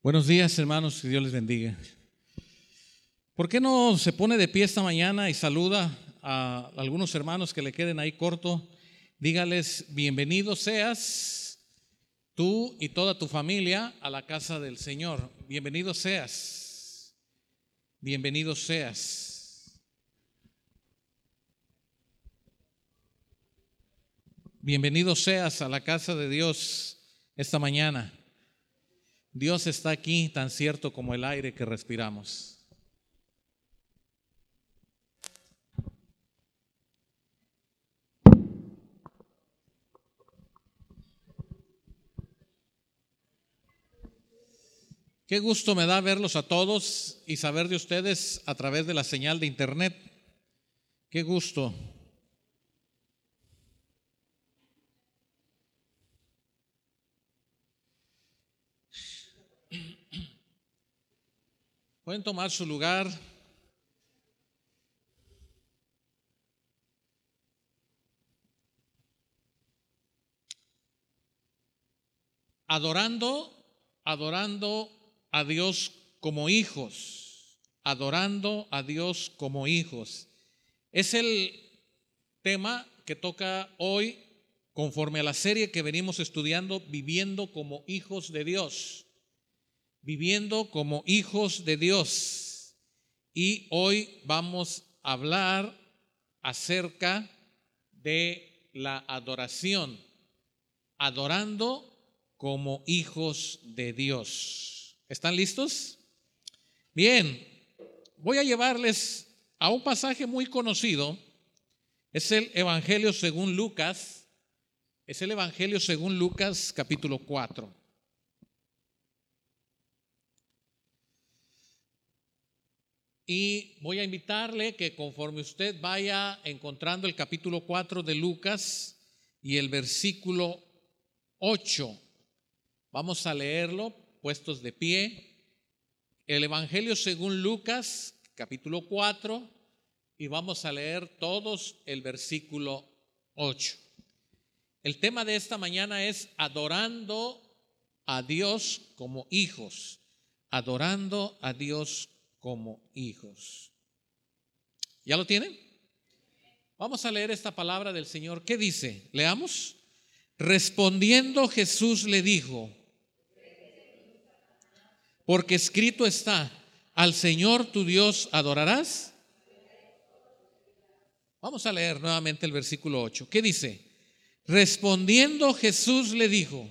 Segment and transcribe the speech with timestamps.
[0.00, 1.76] Buenos días, hermanos, que Dios les bendiga.
[3.34, 7.62] ¿Por qué no se pone de pie esta mañana y saluda a algunos hermanos que
[7.62, 8.70] le queden ahí corto?
[9.18, 11.58] Dígales, bienvenido seas
[12.36, 15.32] tú y toda tu familia a la casa del Señor.
[15.48, 17.16] Bienvenido seas.
[18.00, 19.80] Bienvenido seas.
[24.60, 27.00] Bienvenido seas a la casa de Dios
[27.34, 28.17] esta mañana.
[29.32, 32.58] Dios está aquí tan cierto como el aire que respiramos.
[45.28, 49.04] Qué gusto me da verlos a todos y saber de ustedes a través de la
[49.04, 49.94] señal de internet.
[51.10, 51.74] Qué gusto.
[62.08, 63.06] Pueden tomar su lugar.
[72.66, 73.52] Adorando,
[74.04, 74.90] adorando
[75.30, 80.28] a Dios como hijos, adorando a Dios como hijos.
[80.92, 81.52] Es el
[82.40, 84.18] tema que toca hoy
[84.72, 89.04] conforme a la serie que venimos estudiando, viviendo como hijos de Dios,
[90.02, 92.76] viviendo como hijos de Dios.
[93.34, 95.78] Y hoy vamos a hablar
[96.42, 97.30] acerca
[97.92, 99.98] de la adoración,
[100.98, 101.84] adorando
[102.36, 104.96] como hijos de Dios.
[105.08, 105.98] ¿Están listos?
[106.94, 107.46] Bien,
[108.16, 109.26] voy a llevarles
[109.58, 111.18] a un pasaje muy conocido.
[112.12, 114.26] Es el Evangelio según Lucas.
[115.06, 117.72] Es el Evangelio según Lucas capítulo 4.
[123.30, 128.98] Y voy a invitarle que conforme usted vaya encontrando el capítulo 4 de Lucas
[129.42, 130.64] y el versículo
[131.36, 132.00] 8,
[132.90, 135.44] vamos a leerlo puestos de pie.
[136.26, 139.46] El Evangelio según Lucas, capítulo 4,
[140.16, 142.88] y vamos a leer todos el versículo
[143.34, 143.76] 8.
[144.82, 147.42] El tema de esta mañana es adorando
[148.06, 150.00] a Dios como hijos,
[150.50, 152.17] adorando a Dios como
[152.94, 153.72] hijos.
[155.04, 155.58] ¿Ya lo tienen?
[156.78, 158.44] Vamos a leer esta palabra del Señor.
[158.44, 159.08] ¿Qué dice?
[159.12, 159.76] Leamos.
[160.38, 162.70] Respondiendo Jesús le dijo,
[165.24, 166.50] porque escrito está,
[166.94, 169.12] al Señor tu Dios adorarás.
[171.40, 173.28] Vamos a leer nuevamente el versículo 8.
[173.28, 173.84] ¿Qué dice?
[174.46, 176.68] Respondiendo Jesús le dijo,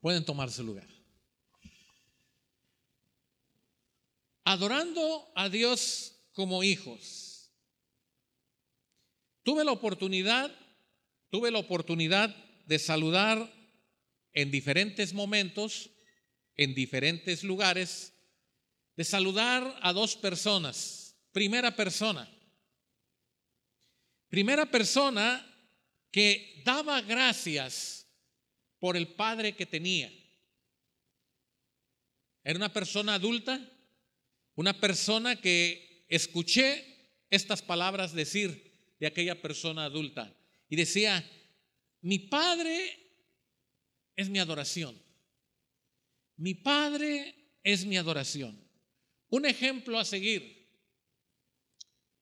[0.00, 0.88] Pueden tomarse lugar.
[4.44, 7.50] Adorando a Dios como hijos.
[9.42, 10.50] Tuve la oportunidad,
[11.30, 12.34] tuve la oportunidad
[12.66, 13.52] de saludar
[14.32, 15.90] en diferentes momentos,
[16.56, 18.12] en diferentes lugares,
[18.96, 21.16] de saludar a dos personas.
[21.32, 22.28] Primera persona.
[24.28, 25.46] Primera persona
[26.10, 27.99] que daba gracias
[28.80, 30.12] por el padre que tenía.
[32.42, 33.60] Era una persona adulta,
[34.54, 36.84] una persona que escuché
[37.28, 40.36] estas palabras decir, de aquella persona adulta.
[40.68, 41.24] Y decía,
[42.00, 42.98] mi padre
[44.16, 45.00] es mi adoración.
[46.36, 48.58] Mi padre es mi adoración.
[49.28, 50.68] Un ejemplo a seguir.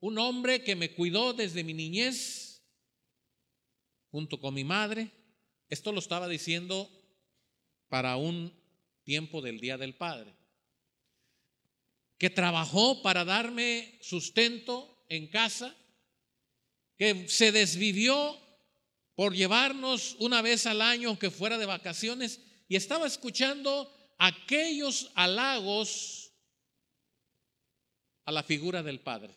[0.01, 2.63] Un hombre que me cuidó desde mi niñez
[4.11, 5.11] junto con mi madre.
[5.69, 6.91] Esto lo estaba diciendo
[7.89, 8.53] para un
[9.05, 10.35] tiempo del Día del Padre.
[12.19, 15.75] Que trabajó para darme sustento en casa
[16.97, 18.39] que se desvivió
[19.15, 26.33] por llevarnos una vez al año que fuera de vacaciones y estaba escuchando aquellos halagos
[28.25, 29.35] a la figura del Padre.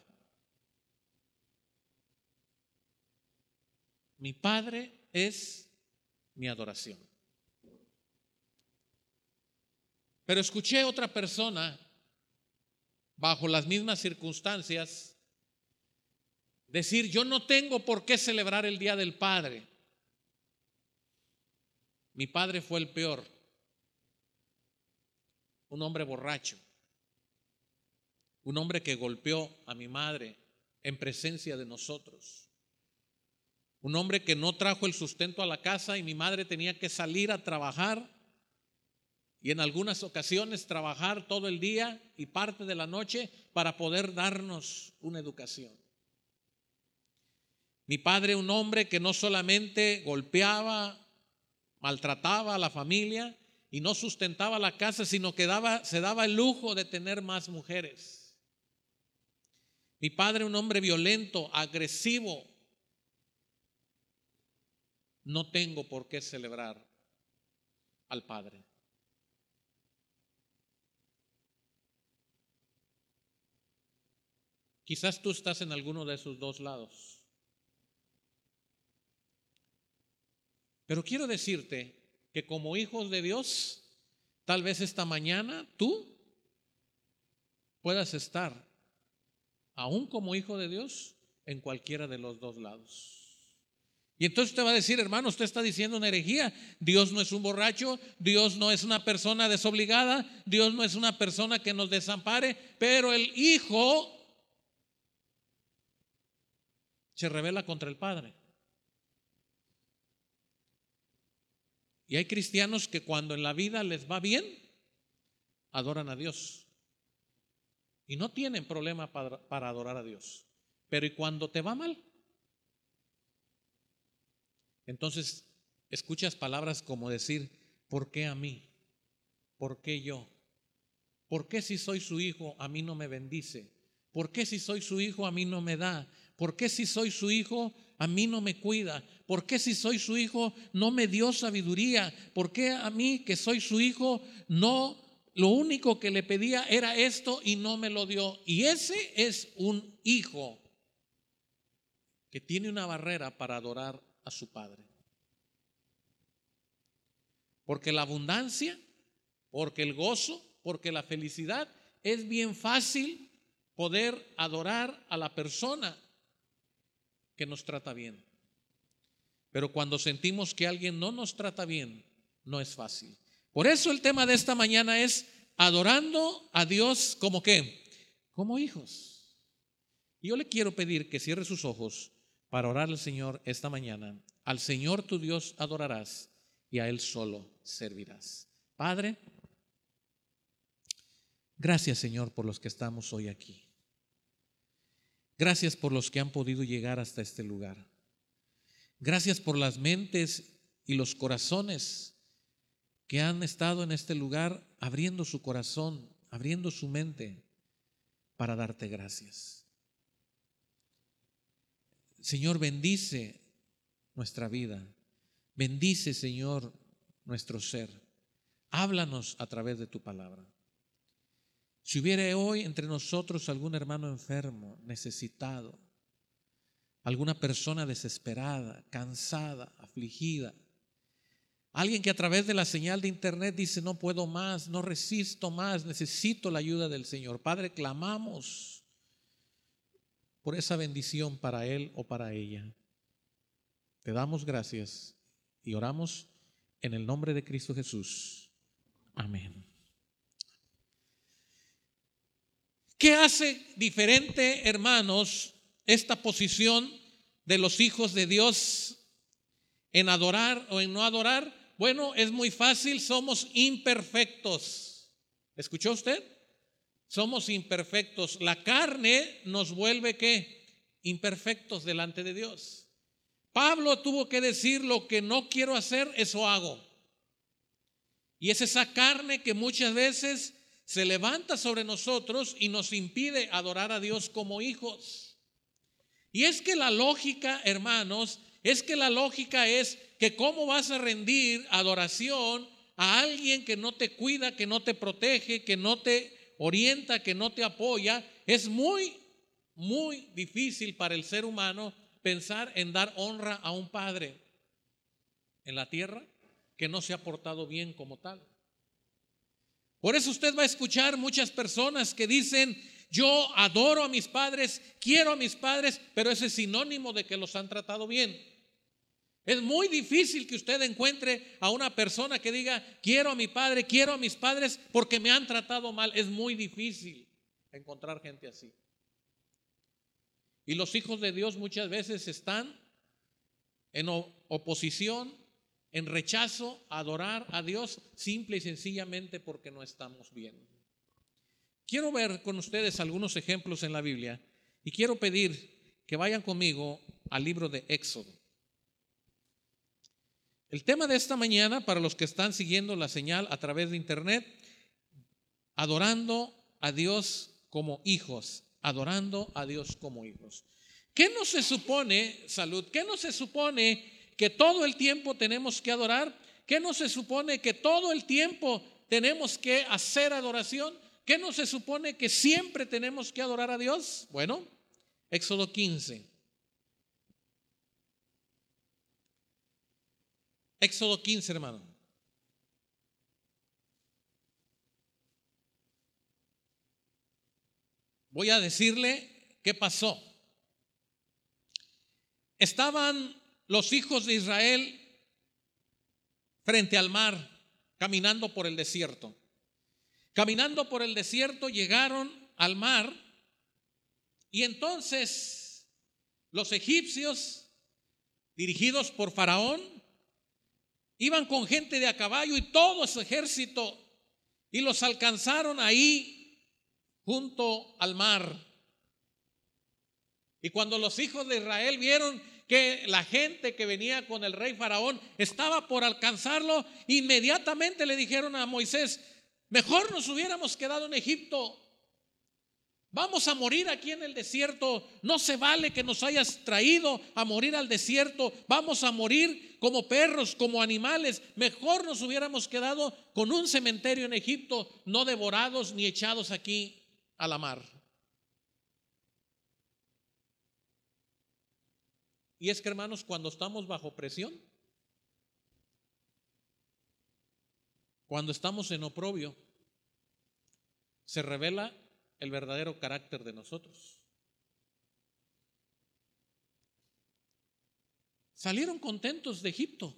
[4.17, 5.70] Mi Padre es
[6.35, 6.99] mi adoración.
[10.25, 11.79] Pero escuché otra persona
[13.17, 15.11] bajo las mismas circunstancias
[16.71, 19.67] Decir, yo no tengo por qué celebrar el Día del Padre.
[22.13, 23.25] Mi padre fue el peor.
[25.67, 26.57] Un hombre borracho.
[28.45, 30.37] Un hombre que golpeó a mi madre
[30.81, 32.47] en presencia de nosotros.
[33.81, 36.89] Un hombre que no trajo el sustento a la casa y mi madre tenía que
[36.89, 38.09] salir a trabajar
[39.41, 44.13] y en algunas ocasiones trabajar todo el día y parte de la noche para poder
[44.13, 45.75] darnos una educación.
[47.87, 50.97] Mi padre, un hombre que no solamente golpeaba,
[51.79, 53.35] maltrataba a la familia
[53.71, 57.49] y no sustentaba la casa, sino que daba, se daba el lujo de tener más
[57.49, 58.37] mujeres.
[59.99, 62.50] Mi padre, un hombre violento, agresivo,
[65.23, 66.87] no tengo por qué celebrar
[68.09, 68.65] al Padre.
[74.83, 77.23] Quizás tú estás en alguno de esos dos lados.
[80.85, 81.95] Pero quiero decirte
[82.33, 83.83] que como hijos de Dios,
[84.43, 86.19] tal vez esta mañana tú
[87.81, 88.67] puedas estar,
[89.75, 91.15] aún como hijo de Dios,
[91.45, 93.20] en cualquiera de los dos lados.
[94.21, 96.53] Y entonces usted va a decir, hermano, usted está diciendo una herejía.
[96.79, 101.17] Dios no es un borracho, Dios no es una persona desobligada, Dios no es una
[101.17, 104.15] persona que nos desampare, pero el Hijo
[107.15, 108.35] se revela contra el Padre.
[112.05, 114.45] Y hay cristianos que cuando en la vida les va bien,
[115.71, 116.67] adoran a Dios.
[118.05, 120.45] Y no tienen problema para, para adorar a Dios.
[120.89, 122.10] Pero ¿y cuando te va mal?
[124.85, 125.45] Entonces,
[125.89, 127.49] escuchas palabras como decir,
[127.87, 128.69] ¿por qué a mí?
[129.57, 130.27] ¿Por qué yo?
[131.27, 133.71] ¿Por qué si soy su hijo a mí no me bendice?
[134.11, 136.07] ¿Por qué si soy su hijo a mí no me da?
[136.35, 139.03] ¿Por qué si soy su hijo a mí no me cuida?
[139.25, 142.13] ¿Por qué si soy su hijo no me dio sabiduría?
[142.33, 144.99] ¿Por qué a mí que soy su hijo no
[145.33, 148.39] lo único que le pedía era esto y no me lo dio?
[148.45, 150.59] Y ese es un hijo
[152.29, 154.83] que tiene una barrera para adorar a su Padre.
[157.65, 158.77] Porque la abundancia,
[159.49, 161.67] porque el gozo, porque la felicidad,
[162.03, 163.31] es bien fácil
[163.75, 165.97] poder adorar a la persona
[167.35, 168.23] que nos trata bien.
[169.51, 172.05] Pero cuando sentimos que alguien no nos trata bien,
[172.43, 173.17] no es fácil.
[173.51, 175.25] Por eso el tema de esta mañana es
[175.57, 177.83] adorando a Dios como qué?
[178.33, 179.37] Como hijos.
[180.21, 182.10] Yo le quiero pedir que cierre sus ojos
[182.51, 184.21] para orar al Señor esta mañana.
[184.43, 186.29] Al Señor tu Dios adorarás
[186.69, 188.49] y a Él solo servirás.
[188.75, 189.17] Padre,
[191.57, 193.65] gracias Señor por los que estamos hoy aquí.
[195.37, 197.87] Gracias por los que han podido llegar hasta este lugar.
[198.99, 202.15] Gracias por las mentes y los corazones
[203.07, 207.45] que han estado en este lugar abriendo su corazón, abriendo su mente
[208.35, 209.60] para darte gracias.
[212.21, 213.41] Señor, bendice
[214.15, 214.87] nuestra vida.
[215.55, 216.71] Bendice, Señor,
[217.25, 217.89] nuestro ser.
[218.69, 220.45] Háblanos a través de tu palabra.
[221.83, 225.79] Si hubiera hoy entre nosotros algún hermano enfermo, necesitado,
[227.03, 230.53] alguna persona desesperada, cansada, afligida,
[231.73, 235.49] alguien que a través de la señal de internet dice, no puedo más, no resisto
[235.49, 237.41] más, necesito la ayuda del Señor.
[237.41, 238.80] Padre, clamamos
[240.41, 242.73] por esa bendición para él o para ella.
[244.03, 245.15] Te damos gracias
[245.63, 246.27] y oramos
[246.81, 248.49] en el nombre de Cristo Jesús.
[249.13, 249.63] Amén.
[252.97, 255.53] ¿Qué hace diferente, hermanos,
[255.85, 256.91] esta posición
[257.45, 258.99] de los hijos de Dios
[259.91, 261.51] en adorar o en no adorar?
[261.77, 265.11] Bueno, es muy fácil, somos imperfectos.
[265.55, 266.23] ¿Escuchó usted?
[267.11, 268.37] Somos imperfectos.
[268.39, 270.63] La carne nos vuelve qué?
[271.03, 272.87] Imperfectos delante de Dios.
[273.51, 276.81] Pablo tuvo que decir lo que no quiero hacer, eso hago.
[278.39, 280.53] Y es esa carne que muchas veces
[280.85, 285.37] se levanta sobre nosotros y nos impide adorar a Dios como hijos.
[286.31, 290.97] Y es que la lógica, hermanos, es que la lógica es que cómo vas a
[290.97, 296.39] rendir adoración a alguien que no te cuida, que no te protege, que no te
[296.63, 299.13] orienta, que no te apoya, es muy,
[299.73, 301.91] muy difícil para el ser humano
[302.21, 304.39] pensar en dar honra a un padre
[305.65, 306.23] en la tierra
[306.77, 308.47] que no se ha portado bien como tal.
[310.01, 314.81] Por eso usted va a escuchar muchas personas que dicen, yo adoro a mis padres,
[314.99, 318.39] quiero a mis padres, pero ese es sinónimo de que los han tratado bien.
[319.45, 323.85] Es muy difícil que usted encuentre a una persona que diga, quiero a mi padre,
[323.85, 326.11] quiero a mis padres porque me han tratado mal.
[326.15, 327.27] Es muy difícil
[327.71, 328.71] encontrar gente así.
[330.65, 332.79] Y los hijos de Dios muchas veces están
[333.93, 335.35] en oposición,
[335.91, 340.55] en rechazo a adorar a Dios, simple y sencillamente porque no estamos bien.
[341.87, 344.39] Quiero ver con ustedes algunos ejemplos en la Biblia
[344.83, 348.40] y quiero pedir que vayan conmigo al libro de Éxodo.
[350.71, 353.97] El tema de esta mañana, para los que están siguiendo la señal a través de
[353.97, 354.47] internet,
[355.75, 360.63] adorando a Dios como hijos, adorando a Dios como hijos.
[361.13, 362.85] ¿Qué no se supone, salud?
[362.89, 366.39] ¿Qué no se supone que todo el tiempo tenemos que adorar?
[366.65, 370.97] ¿Qué no se supone que todo el tiempo tenemos que hacer adoración?
[371.25, 374.25] ¿Qué no se supone que siempre tenemos que adorar a Dios?
[374.31, 374.65] Bueno,
[375.29, 376.30] Éxodo 15.
[380.81, 381.79] Éxodo 15, hermano.
[388.31, 390.19] Voy a decirle qué pasó.
[392.57, 394.99] Estaban los hijos de Israel
[396.63, 397.35] frente al mar,
[397.97, 399.37] caminando por el desierto.
[400.33, 403.13] Caminando por el desierto llegaron al mar
[404.49, 405.87] y entonces
[406.49, 407.69] los egipcios,
[408.55, 410.00] dirigidos por Faraón,
[411.21, 413.95] iban con gente de a caballo y todo su ejército
[414.71, 416.59] y los alcanzaron ahí
[417.23, 418.57] junto al mar.
[420.63, 424.73] Y cuando los hijos de Israel vieron que la gente que venía con el rey
[424.73, 429.19] faraón estaba por alcanzarlo, inmediatamente le dijeron a Moisés,
[429.69, 431.80] mejor nos hubiéramos quedado en Egipto.
[433.13, 435.05] Vamos a morir aquí en el desierto.
[435.21, 438.53] No se vale que nos hayas traído a morir al desierto.
[438.69, 441.41] Vamos a morir como perros, como animales.
[441.57, 447.03] Mejor nos hubiéramos quedado con un cementerio en Egipto, no devorados ni echados aquí
[447.37, 447.83] a la mar.
[452.59, 454.53] Y es que hermanos, cuando estamos bajo presión,
[458.27, 459.57] cuando estamos en oprobio,
[461.25, 461.93] se revela
[462.41, 464.19] el verdadero carácter de nosotros.
[468.53, 470.13] Salieron contentos de Egipto.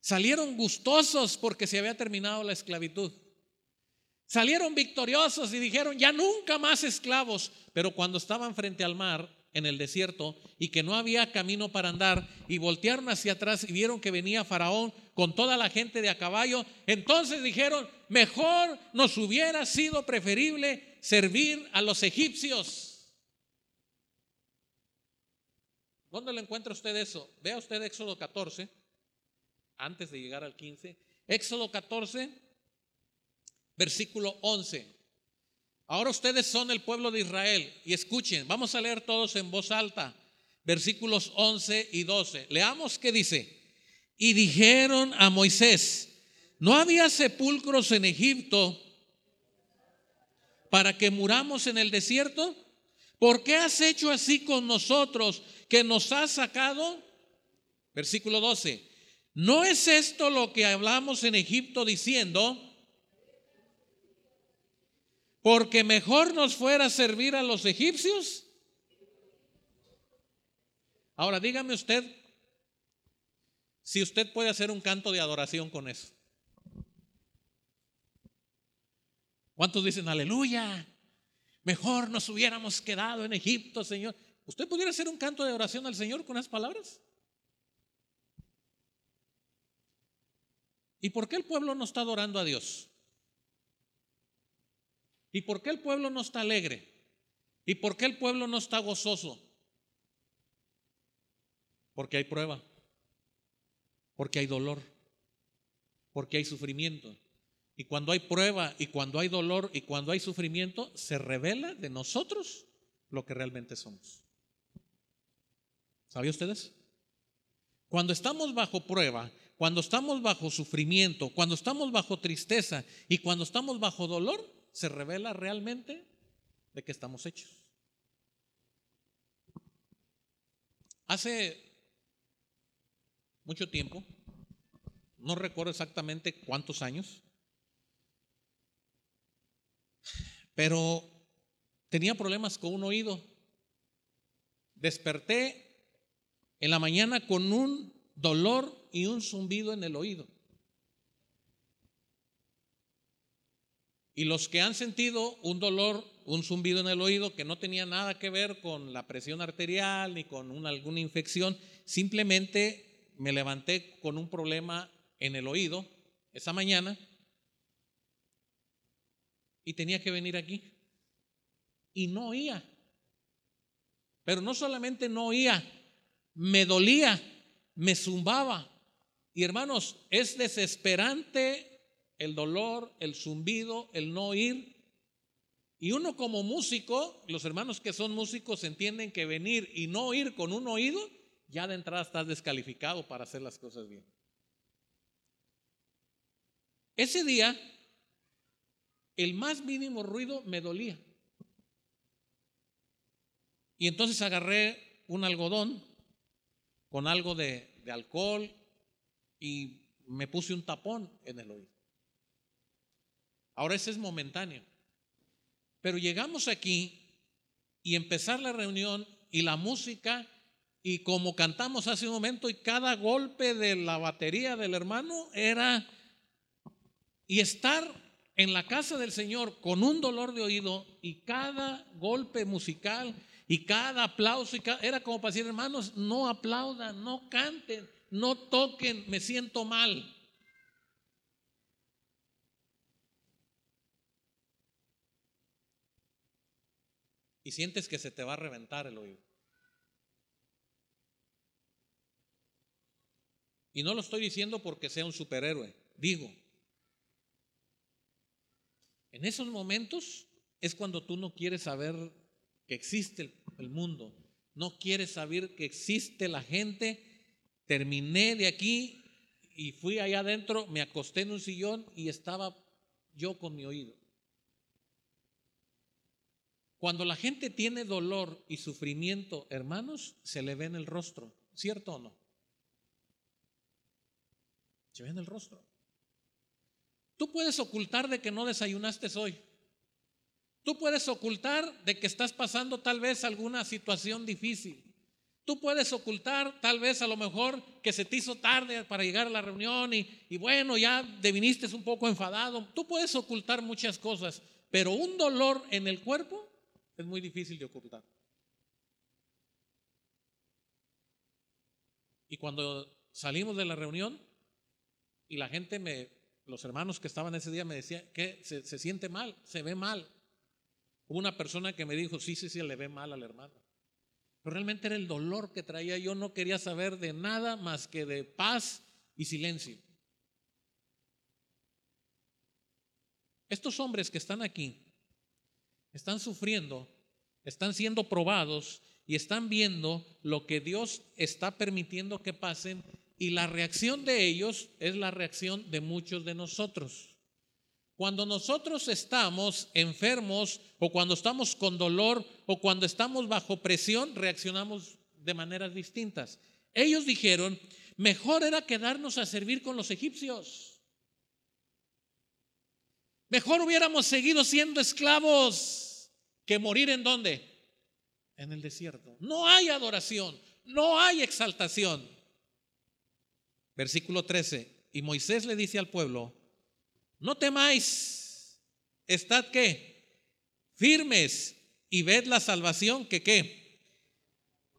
[0.00, 3.12] Salieron gustosos porque se había terminado la esclavitud.
[4.26, 7.50] Salieron victoriosos y dijeron, ya nunca más esclavos.
[7.72, 11.90] Pero cuando estaban frente al mar, en el desierto, y que no había camino para
[11.90, 16.08] andar, y voltearon hacia atrás y vieron que venía Faraón con toda la gente de
[16.08, 22.92] a caballo, entonces dijeron, mejor nos hubiera sido preferible servir a los egipcios.
[26.10, 27.30] ¿Dónde le encuentra usted eso?
[27.42, 28.68] Vea usted Éxodo 14,
[29.78, 30.96] antes de llegar al 15.
[31.26, 32.30] Éxodo 14,
[33.76, 35.01] versículo 11.
[35.92, 39.70] Ahora ustedes son el pueblo de Israel y escuchen, vamos a leer todos en voz
[39.70, 40.16] alta,
[40.64, 42.46] versículos 11 y 12.
[42.48, 43.60] Leamos qué dice.
[44.16, 46.08] Y dijeron a Moisés,
[46.58, 48.82] ¿no había sepulcros en Egipto
[50.70, 52.56] para que muramos en el desierto?
[53.18, 57.04] ¿Por qué has hecho así con nosotros que nos has sacado?
[57.94, 58.82] Versículo 12.
[59.34, 62.71] ¿No es esto lo que hablamos en Egipto diciendo?
[65.42, 68.46] Porque mejor nos fuera servir a los egipcios.
[71.16, 72.04] Ahora dígame usted
[73.82, 76.08] si usted puede hacer un canto de adoración con eso.
[79.54, 80.86] ¿Cuántos dicen aleluya?
[81.64, 84.16] Mejor nos hubiéramos quedado en Egipto, Señor.
[84.46, 87.00] ¿Usted pudiera hacer un canto de oración al Señor con esas palabras?
[91.00, 92.91] ¿Y por qué el pueblo no está adorando a Dios?
[95.32, 96.86] ¿Y por qué el pueblo no está alegre?
[97.64, 99.38] ¿Y por qué el pueblo no está gozoso?
[101.94, 102.62] Porque hay prueba,
[104.14, 104.82] porque hay dolor,
[106.12, 107.16] porque hay sufrimiento.
[107.76, 111.88] Y cuando hay prueba y cuando hay dolor y cuando hay sufrimiento, se revela de
[111.88, 112.66] nosotros
[113.08, 114.22] lo que realmente somos.
[116.08, 116.72] ¿Sabía ustedes?
[117.88, 123.80] Cuando estamos bajo prueba, cuando estamos bajo sufrimiento, cuando estamos bajo tristeza y cuando estamos
[123.80, 126.04] bajo dolor, se revela realmente
[126.72, 127.58] de qué estamos hechos.
[131.06, 131.72] Hace
[133.44, 134.02] mucho tiempo,
[135.18, 137.22] no recuerdo exactamente cuántos años,
[140.54, 141.02] pero
[141.90, 143.22] tenía problemas con un oído.
[144.74, 145.72] Desperté
[146.60, 150.26] en la mañana con un dolor y un zumbido en el oído.
[154.14, 157.86] Y los que han sentido un dolor un zumbido en el oído que no tenía
[157.86, 161.58] nada que ver con la presión arterial ni con alguna infección.
[161.84, 165.86] Simplemente me levanté con un problema en el oído
[166.32, 166.98] esa mañana
[169.64, 170.72] y tenía que venir aquí.
[171.94, 172.64] Y no oía.
[174.24, 175.62] Pero no solamente no oía,
[176.34, 177.20] me dolía,
[177.74, 178.68] me zumbaba.
[179.34, 181.71] Y hermanos, es desesperante
[182.22, 184.76] el dolor, el zumbido, el no oír.
[185.80, 190.36] Y uno como músico, los hermanos que son músicos entienden que venir y no oír
[190.36, 191.00] con un oído,
[191.48, 194.04] ya de entrada estás descalificado para hacer las cosas bien.
[196.94, 197.58] Ese día,
[199.16, 200.96] el más mínimo ruido me dolía.
[203.78, 205.82] Y entonces agarré un algodón
[206.88, 208.48] con algo de, de alcohol
[209.40, 211.81] y me puse un tapón en el oído.
[213.62, 214.60] Ahora ese es momentáneo.
[215.82, 217.00] Pero llegamos aquí
[217.84, 220.28] y empezar la reunión y la música
[220.82, 225.88] y como cantamos hace un momento y cada golpe de la batería del hermano era
[227.28, 227.86] y estar
[228.34, 233.14] en la casa del Señor con un dolor de oído y cada golpe musical
[233.46, 239.04] y cada aplauso y era como para decir hermanos no aplaudan no canten no toquen
[239.06, 240.04] me siento mal
[247.52, 249.20] sientes que se te va a reventar el oído.
[253.72, 256.30] Y no lo estoy diciendo porque sea un superhéroe, digo,
[259.12, 260.26] en esos momentos
[260.60, 261.94] es cuando tú no quieres saber
[262.66, 264.14] que existe el mundo,
[264.54, 267.02] no quieres saber que existe la gente.
[267.66, 269.04] Terminé de aquí
[269.54, 272.56] y fui allá adentro, me acosté en un sillón y estaba
[273.14, 273.94] yo con mi oído.
[276.82, 281.94] Cuando la gente tiene dolor y sufrimiento, hermanos, se le ve en el rostro, ¿cierto
[281.94, 282.12] o no?
[284.90, 285.64] Se ve en el rostro.
[287.16, 289.38] Tú puedes ocultar de que no desayunaste hoy.
[290.64, 294.82] Tú puedes ocultar de que estás pasando tal vez alguna situación difícil.
[295.44, 299.28] Tú puedes ocultar tal vez a lo mejor que se te hizo tarde para llegar
[299.28, 302.66] a la reunión y, y bueno, ya te viniste un poco enfadado.
[302.74, 306.41] Tú puedes ocultar muchas cosas, pero un dolor en el cuerpo
[307.02, 308.02] es muy difícil de ocultar.
[312.28, 314.18] Y cuando salimos de la reunión
[315.28, 316.08] y la gente me,
[316.46, 320.08] los hermanos que estaban ese día me decían que se, siente mal, se ve mal.
[321.08, 323.54] Hubo una persona que me dijo, sí, sí, sí, le ve mal al hermano.
[324.42, 325.98] Pero realmente era el dolor que traía.
[325.98, 328.82] Yo no quería saber de nada más que de paz
[329.14, 329.78] y silencio.
[333.48, 334.91] Estos hombres que están aquí
[335.92, 336.88] están sufriendo,
[337.44, 342.84] están siendo probados y están viendo lo que Dios está permitiendo que pasen
[343.18, 347.10] y la reacción de ellos es la reacción de muchos de nosotros.
[347.94, 354.98] Cuando nosotros estamos enfermos o cuando estamos con dolor o cuando estamos bajo presión, reaccionamos
[355.18, 356.40] de maneras distintas.
[356.74, 357.60] Ellos dijeron,
[357.96, 360.71] mejor era quedarnos a servir con los egipcios.
[363.32, 366.10] Mejor hubiéramos seguido siendo esclavos
[366.44, 367.40] que morir en dónde?
[368.36, 369.16] En el desierto.
[369.20, 372.06] No hay adoración, no hay exaltación.
[373.74, 374.90] Versículo 13.
[374.92, 376.34] Y Moisés le dice al pueblo,
[377.20, 378.60] no temáis,
[379.06, 380.28] estad qué?
[380.74, 381.56] Firmes
[381.88, 383.80] y ved la salvación que qué.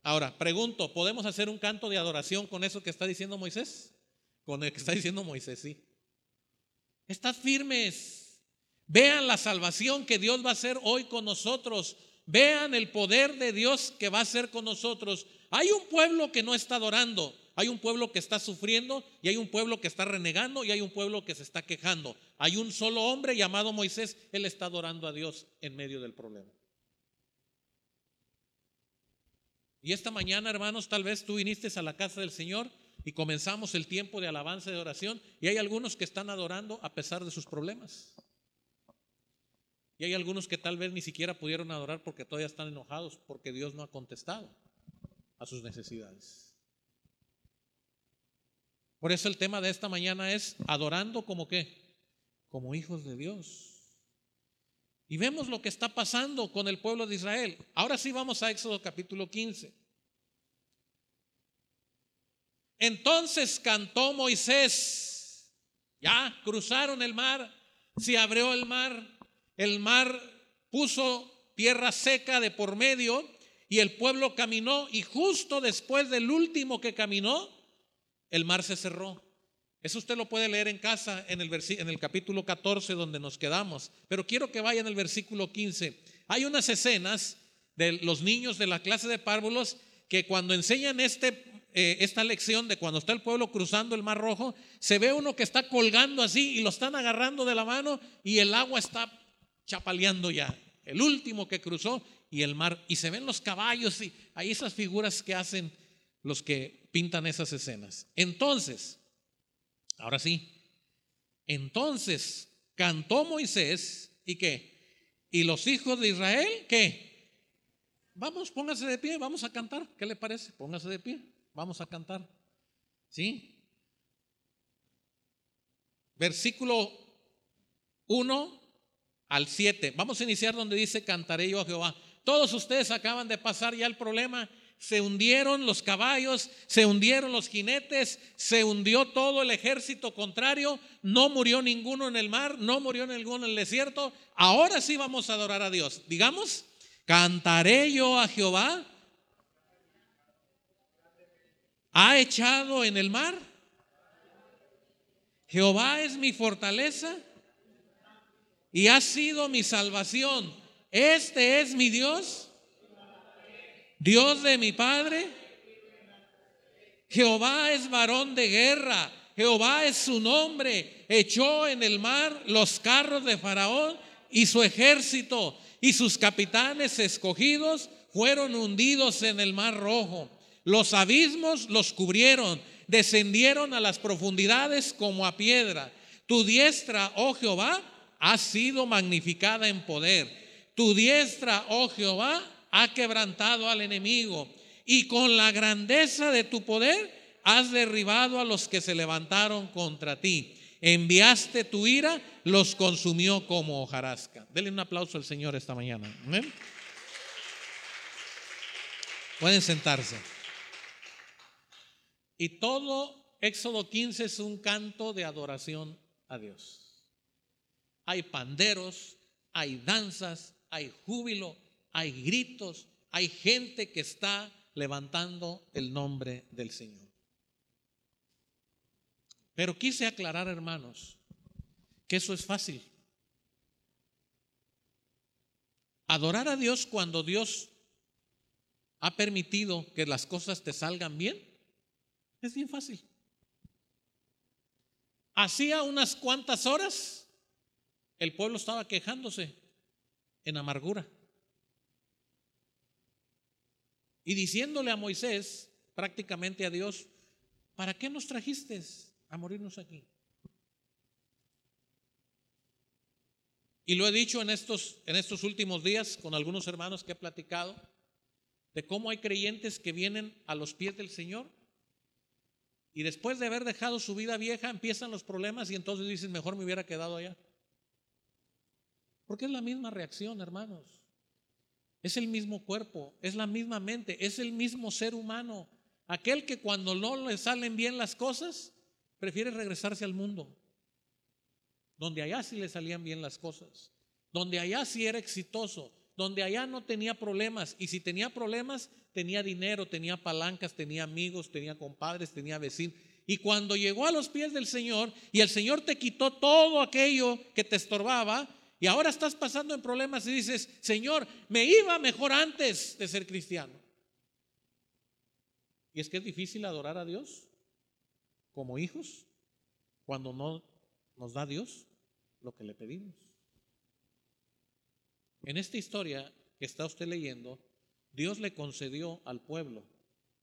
[0.04, 3.96] Ahora, pregunto, ¿podemos hacer un canto de adoración con eso que está diciendo Moisés?
[4.46, 5.84] Con el que está diciendo Moisés, sí.
[7.08, 8.23] Estad firmes
[8.88, 11.96] Vean la salvación que Dios va a hacer hoy con nosotros.
[12.26, 15.26] Vean el poder de Dios que va a hacer con nosotros.
[15.50, 19.38] Hay un pueblo que no está adorando, hay un pueblo que está sufriendo y hay
[19.38, 22.16] un pueblo que está renegando y hay un pueblo que se está quejando.
[22.38, 26.52] Hay un solo hombre llamado Moisés, él está adorando a Dios en medio del problema.
[29.82, 32.72] Y esta mañana, hermanos, tal vez tú viniste a la casa del Señor
[33.04, 36.80] y comenzamos el tiempo de alabanza y de oración y hay algunos que están adorando
[36.82, 38.16] a pesar de sus problemas.
[40.04, 43.54] Y hay algunos que tal vez ni siquiera pudieron adorar porque todavía están enojados porque
[43.54, 44.54] Dios no ha contestado
[45.40, 46.54] a sus necesidades.
[49.00, 51.96] Por eso el tema de esta mañana es adorando como qué?
[52.50, 53.80] Como hijos de Dios.
[55.08, 57.58] Y vemos lo que está pasando con el pueblo de Israel.
[57.74, 59.74] Ahora sí vamos a Éxodo capítulo 15.
[62.78, 65.50] Entonces cantó Moisés.
[66.02, 67.50] Ya cruzaron el mar,
[67.96, 69.14] se abrió el mar,
[69.58, 70.20] el mar
[70.70, 73.28] puso tierra seca de por medio
[73.70, 77.50] y el pueblo caminó y justo después del último que caminó,
[78.30, 79.24] el mar se cerró.
[79.82, 83.38] Eso usted lo puede leer en casa en el, en el capítulo 14 donde nos
[83.38, 83.92] quedamos.
[84.08, 86.00] Pero quiero que vaya en el versículo 15.
[86.28, 87.38] Hay unas escenas
[87.76, 92.68] de los niños de la clase de párvulos que cuando enseñan este, eh, esta lección
[92.68, 96.22] de cuando está el pueblo cruzando el mar rojo, se ve uno que está colgando
[96.24, 99.12] así y lo están agarrando de la mano y el agua está
[99.66, 100.58] chapaleando ya.
[100.84, 104.74] El último que cruzó y el mar, y se ven los caballos y hay esas
[104.74, 105.72] figuras que hacen
[106.24, 108.08] los que pintan esas escenas.
[108.16, 109.00] Entonces,
[109.98, 110.50] Ahora sí.
[111.48, 114.74] Entonces cantó Moisés y qué?
[115.30, 117.32] Y los hijos de Israel, ¿qué?
[118.14, 119.88] Vamos, póngase de pie, vamos a cantar.
[119.98, 120.52] ¿Qué le parece?
[120.54, 121.20] Póngase de pie,
[121.54, 122.28] vamos a cantar.
[123.10, 123.50] ¿Sí?
[126.16, 126.92] Versículo
[128.08, 128.63] 1
[129.34, 129.94] al 7.
[129.96, 131.96] Vamos a iniciar donde dice, cantaré yo a Jehová.
[132.24, 137.48] Todos ustedes acaban de pasar ya el problema se hundieron los caballos, se hundieron los
[137.48, 143.08] jinetes, se hundió todo el ejército contrario, no murió ninguno en el mar, no murió
[143.08, 144.12] ninguno en el desierto.
[144.36, 146.02] Ahora sí vamos a adorar a Dios.
[146.08, 146.66] Digamos,
[147.06, 148.86] cantaré yo a Jehová.
[151.94, 153.40] ¿Ha echado en el mar?
[155.48, 157.16] Jehová es mi fortaleza
[158.74, 160.54] y ha sido mi salvación.
[160.92, 162.50] Este es mi Dios
[164.04, 165.30] Dios de mi Padre.
[167.10, 169.10] Jehová es varón de guerra.
[169.34, 171.06] Jehová es su nombre.
[171.08, 173.96] Echó en el mar los carros de Faraón
[174.30, 180.30] y su ejército y sus capitanes escogidos fueron hundidos en el mar rojo.
[180.66, 185.94] Los abismos los cubrieron, descendieron a las profundidades como a piedra.
[186.26, 187.82] Tu diestra, oh Jehová,
[188.26, 190.32] ha sido magnificada en poder.
[190.76, 194.48] Tu diestra, oh Jehová, ha quebrantado al enemigo
[194.86, 200.22] y con la grandeza de tu poder has derribado a los que se levantaron contra
[200.22, 200.56] ti.
[200.80, 204.48] Enviaste tu ira, los consumió como hojarasca.
[204.54, 206.10] Denle un aplauso al Señor esta mañana.
[209.42, 210.16] Pueden sentarse.
[212.38, 216.83] Y todo Éxodo 15 es un canto de adoración a Dios.
[218.06, 219.18] Hay panderos,
[219.54, 221.56] hay danzas, hay júbilo,
[221.92, 227.08] hay gritos, hay gente que está levantando el nombre del Señor.
[229.56, 231.18] Pero quise aclarar, hermanos,
[232.08, 232.84] que eso es fácil.
[236.08, 237.70] Adorar a Dios cuando Dios
[239.00, 241.38] ha permitido que las cosas te salgan bien,
[242.42, 243.02] es bien fácil.
[245.36, 247.23] Hacía unas cuantas horas,
[248.20, 249.56] el pueblo estaba quejándose
[250.46, 251.08] en amargura
[254.24, 257.08] y diciéndole a Moisés, prácticamente a Dios,
[257.76, 258.82] ¿para qué nos trajiste
[259.30, 260.08] a morirnos aquí?
[263.86, 267.16] Y lo he dicho en estos, en estos últimos días con algunos hermanos que he
[267.16, 267.76] platicado,
[268.74, 271.52] de cómo hay creyentes que vienen a los pies del Señor
[272.94, 276.56] y después de haber dejado su vida vieja empiezan los problemas y entonces dicen, mejor
[276.56, 277.38] me hubiera quedado allá.
[279.26, 281.02] Porque es la misma reacción, hermanos.
[282.02, 285.70] Es el mismo cuerpo, es la misma mente, es el mismo ser humano.
[286.08, 288.74] Aquel que cuando no le salen bien las cosas,
[289.20, 290.54] prefiere regresarse al mundo.
[291.98, 293.92] Donde allá sí le salían bien las cosas.
[294.34, 295.94] Donde allá sí era exitoso.
[296.18, 297.78] Donde allá no tenía problemas.
[297.80, 302.96] Y si tenía problemas, tenía dinero, tenía palancas, tenía amigos, tenía compadres, tenía vecinos.
[303.26, 307.40] Y cuando llegó a los pies del Señor y el Señor te quitó todo aquello
[307.54, 308.50] que te estorbaba,
[308.84, 313.26] y ahora estás pasando en problemas y dices, Señor, me iba mejor antes de ser
[313.26, 313.74] cristiano.
[315.94, 317.48] Y es que es difícil adorar a Dios
[318.52, 319.26] como hijos
[320.06, 320.62] cuando no
[321.16, 321.88] nos da Dios
[322.42, 323.16] lo que le pedimos.
[325.44, 327.62] En esta historia que está usted leyendo,
[328.12, 329.86] Dios le concedió al pueblo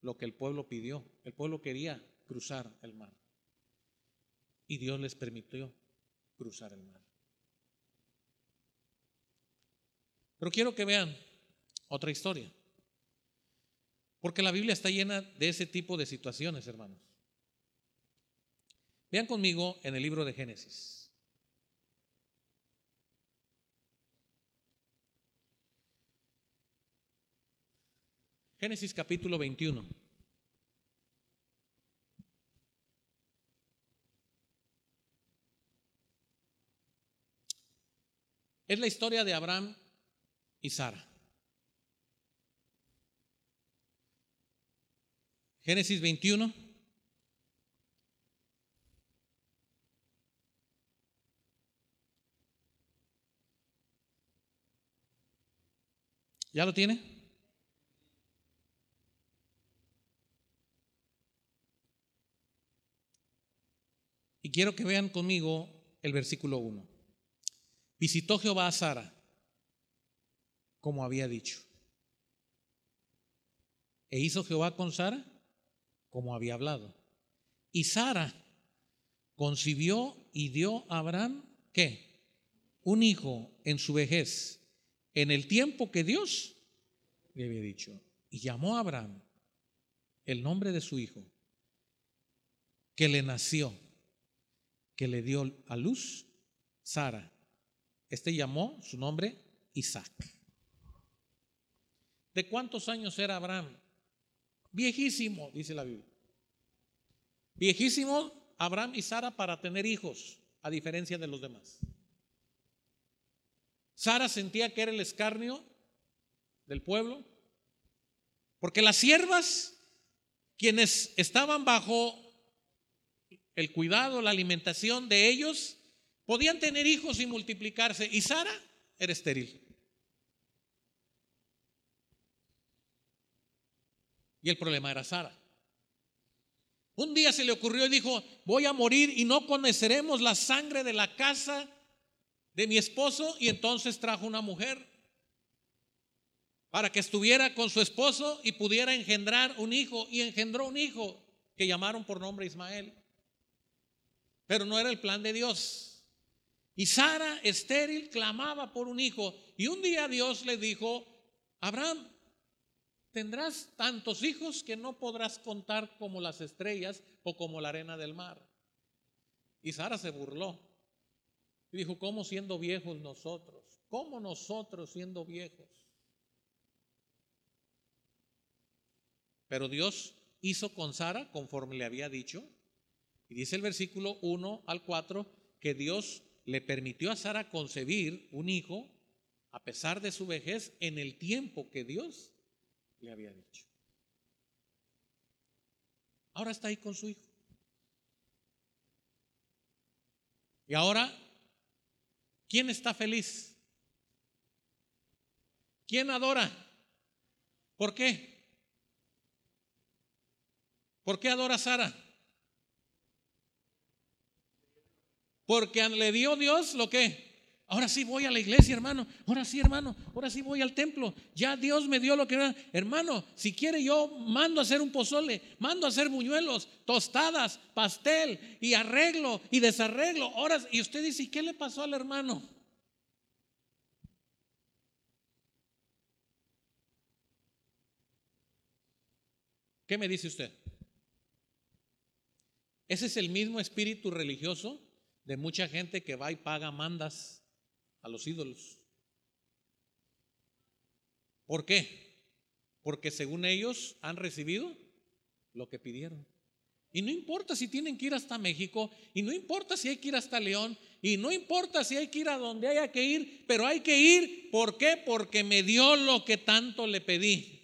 [0.01, 1.05] lo que el pueblo pidió.
[1.25, 3.13] El pueblo quería cruzar el mar.
[4.67, 5.75] Y Dios les permitió
[6.39, 7.10] cruzar el mar.
[10.41, 11.15] Pero quiero que vean
[11.89, 12.51] otra historia.
[14.21, 16.99] Porque la Biblia está llena de ese tipo de situaciones, hermanos.
[19.13, 21.11] Vean conmigo en el libro de Génesis.
[28.59, 29.87] Génesis capítulo 21.
[38.69, 39.77] Es la historia de Abraham
[40.61, 41.07] y Sara.
[45.63, 46.53] Génesis 21.
[56.53, 57.01] ¿Ya lo tiene?
[64.43, 65.69] Y quiero que vean conmigo
[66.03, 66.85] el versículo 1.
[67.99, 69.15] Visitó Jehová a Sara,
[70.81, 71.61] como había dicho.
[74.11, 75.25] E hizo Jehová con Sara,
[76.11, 76.95] como había hablado.
[77.73, 78.35] Y Sara
[79.37, 82.11] concibió y dio a Abraham, ¿qué?
[82.83, 84.61] Un hijo en su vejez
[85.15, 86.57] en el tiempo que Dios
[87.35, 88.01] le había dicho.
[88.31, 89.21] Y llamó a Abraham
[90.25, 91.25] el nombre de su hijo,
[92.95, 93.75] que le nació,
[94.95, 96.27] que le dio a luz,
[96.83, 97.33] Sara.
[98.09, 99.37] Este llamó su nombre
[99.75, 100.40] Isaac.
[102.41, 103.69] ¿De cuántos años era Abraham?
[104.73, 106.07] Viejísimo, dice la Biblia.
[107.53, 111.81] Viejísimo Abraham y Sara para tener hijos, a diferencia de los demás.
[113.93, 115.63] Sara sentía que era el escarnio
[116.65, 117.23] del pueblo,
[118.59, 119.79] porque las siervas,
[120.57, 122.19] quienes estaban bajo
[123.55, 125.77] el cuidado, la alimentación de ellos,
[126.25, 128.59] podían tener hijos y multiplicarse, y Sara
[128.99, 129.70] era estéril.
[134.43, 135.37] Y el problema era Sara.
[136.97, 140.85] Un día se le ocurrió y dijo, voy a morir y no conoceremos la sangre
[140.85, 141.69] de la casa
[142.53, 144.87] de mi esposo y entonces trajo una mujer
[146.71, 151.21] para que estuviera con su esposo y pudiera engendrar un hijo y engendró un hijo
[151.57, 152.95] que llamaron por nombre Ismael.
[154.47, 156.05] Pero no era el plan de Dios.
[156.77, 159.35] Y Sara, estéril, clamaba por un hijo.
[159.57, 161.07] Y un día Dios le dijo,
[161.61, 162.09] Abraham,
[163.13, 168.15] tendrás tantos hijos que no podrás contar como las estrellas o como la arena del
[168.15, 168.41] mar.
[169.63, 170.59] Y Sara se burló.
[171.73, 173.81] Y dijo, ¿cómo siendo viejos nosotros?
[173.89, 175.69] ¿Cómo nosotros siendo viejos?
[179.49, 182.49] Pero Dios hizo con Sara conforme le había dicho.
[183.29, 185.27] Y dice el versículo 1 al 4
[185.61, 188.91] que Dios le permitió a Sara concebir un hijo
[189.53, 192.33] a pesar de su vejez en el tiempo que Dios
[193.01, 193.67] le había dicho.
[196.35, 197.29] Ahora está ahí con su hijo.
[200.67, 201.13] Y ahora
[202.51, 203.57] ¿Quién está feliz?
[205.87, 206.51] ¿Quién adora?
[207.77, 208.45] ¿Por qué?
[211.05, 211.95] ¿Por qué adora a Sara?
[215.47, 217.30] Porque le dio Dios lo que.
[217.71, 219.07] Ahora sí voy a la iglesia, hermano.
[219.29, 219.95] Ahora sí, hermano.
[220.13, 221.15] Ahora sí voy al templo.
[221.37, 222.53] Ya Dios me dio lo que era.
[222.73, 228.59] Hermano, si quiere yo mando a hacer un pozole, mando a hacer buñuelos, tostadas, pastel
[228.61, 230.31] y arreglo y desarreglo.
[230.31, 230.67] Horas.
[230.73, 232.43] Y usted dice, ¿y qué le pasó al hermano?
[239.87, 240.53] ¿Qué me dice usted?
[242.89, 244.83] Ese es el mismo espíritu religioso
[245.25, 247.40] de mucha gente que va y paga mandas
[248.03, 248.79] a los ídolos.
[251.47, 252.19] ¿Por qué?
[252.83, 254.77] Porque según ellos han recibido
[255.53, 256.27] lo que pidieron.
[256.93, 260.09] Y no importa si tienen que ir hasta México, y no importa si hay que
[260.09, 263.45] ir hasta León, y no importa si hay que ir a donde haya que ir,
[263.47, 264.51] pero hay que ir.
[264.51, 265.01] ¿Por qué?
[265.07, 267.61] Porque me dio lo que tanto le pedí.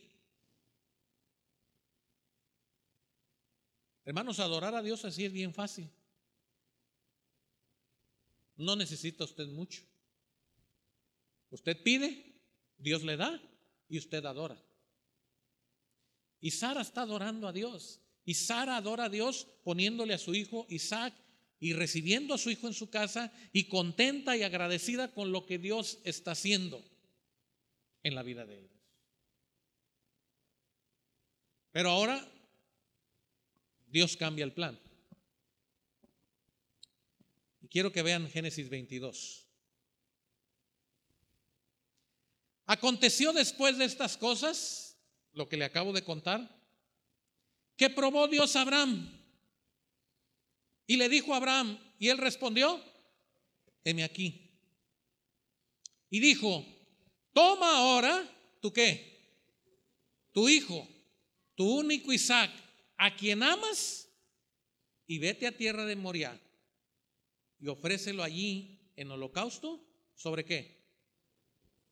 [4.05, 5.91] Hermanos, adorar a Dios así es bien fácil.
[8.57, 9.83] No necesita usted mucho.
[11.51, 12.35] Usted pide,
[12.79, 13.41] Dios le da
[13.89, 14.61] y usted adora.
[16.41, 18.01] Y Sara está adorando a Dios.
[18.25, 21.15] Y Sara adora a Dios poniéndole a su hijo Isaac
[21.59, 25.59] y recibiendo a su hijo en su casa y contenta y agradecida con lo que
[25.59, 26.85] Dios está haciendo
[28.03, 28.77] en la vida de ellos.
[31.73, 32.27] Pero ahora
[33.87, 34.79] Dios cambia el plan.
[37.61, 39.46] Y quiero que vean Génesis 22.
[42.67, 44.99] Aconteció después de estas cosas,
[45.33, 46.55] lo que le acabo de contar,
[47.77, 49.11] que probó Dios a Abraham.
[50.87, 52.83] Y le dijo a Abraham, y él respondió,
[53.85, 54.51] heme aquí.
[56.11, 56.65] Y dijo,
[57.33, 58.29] toma ahora,
[58.61, 59.17] ¿tú qué?
[60.33, 60.89] Tu hijo,
[61.55, 62.51] tu único Isaac,
[62.97, 64.09] a quien amas,
[65.07, 66.41] y vete a tierra de Moria
[67.59, 70.76] y ofrécelo allí en holocausto, ¿sobre qué?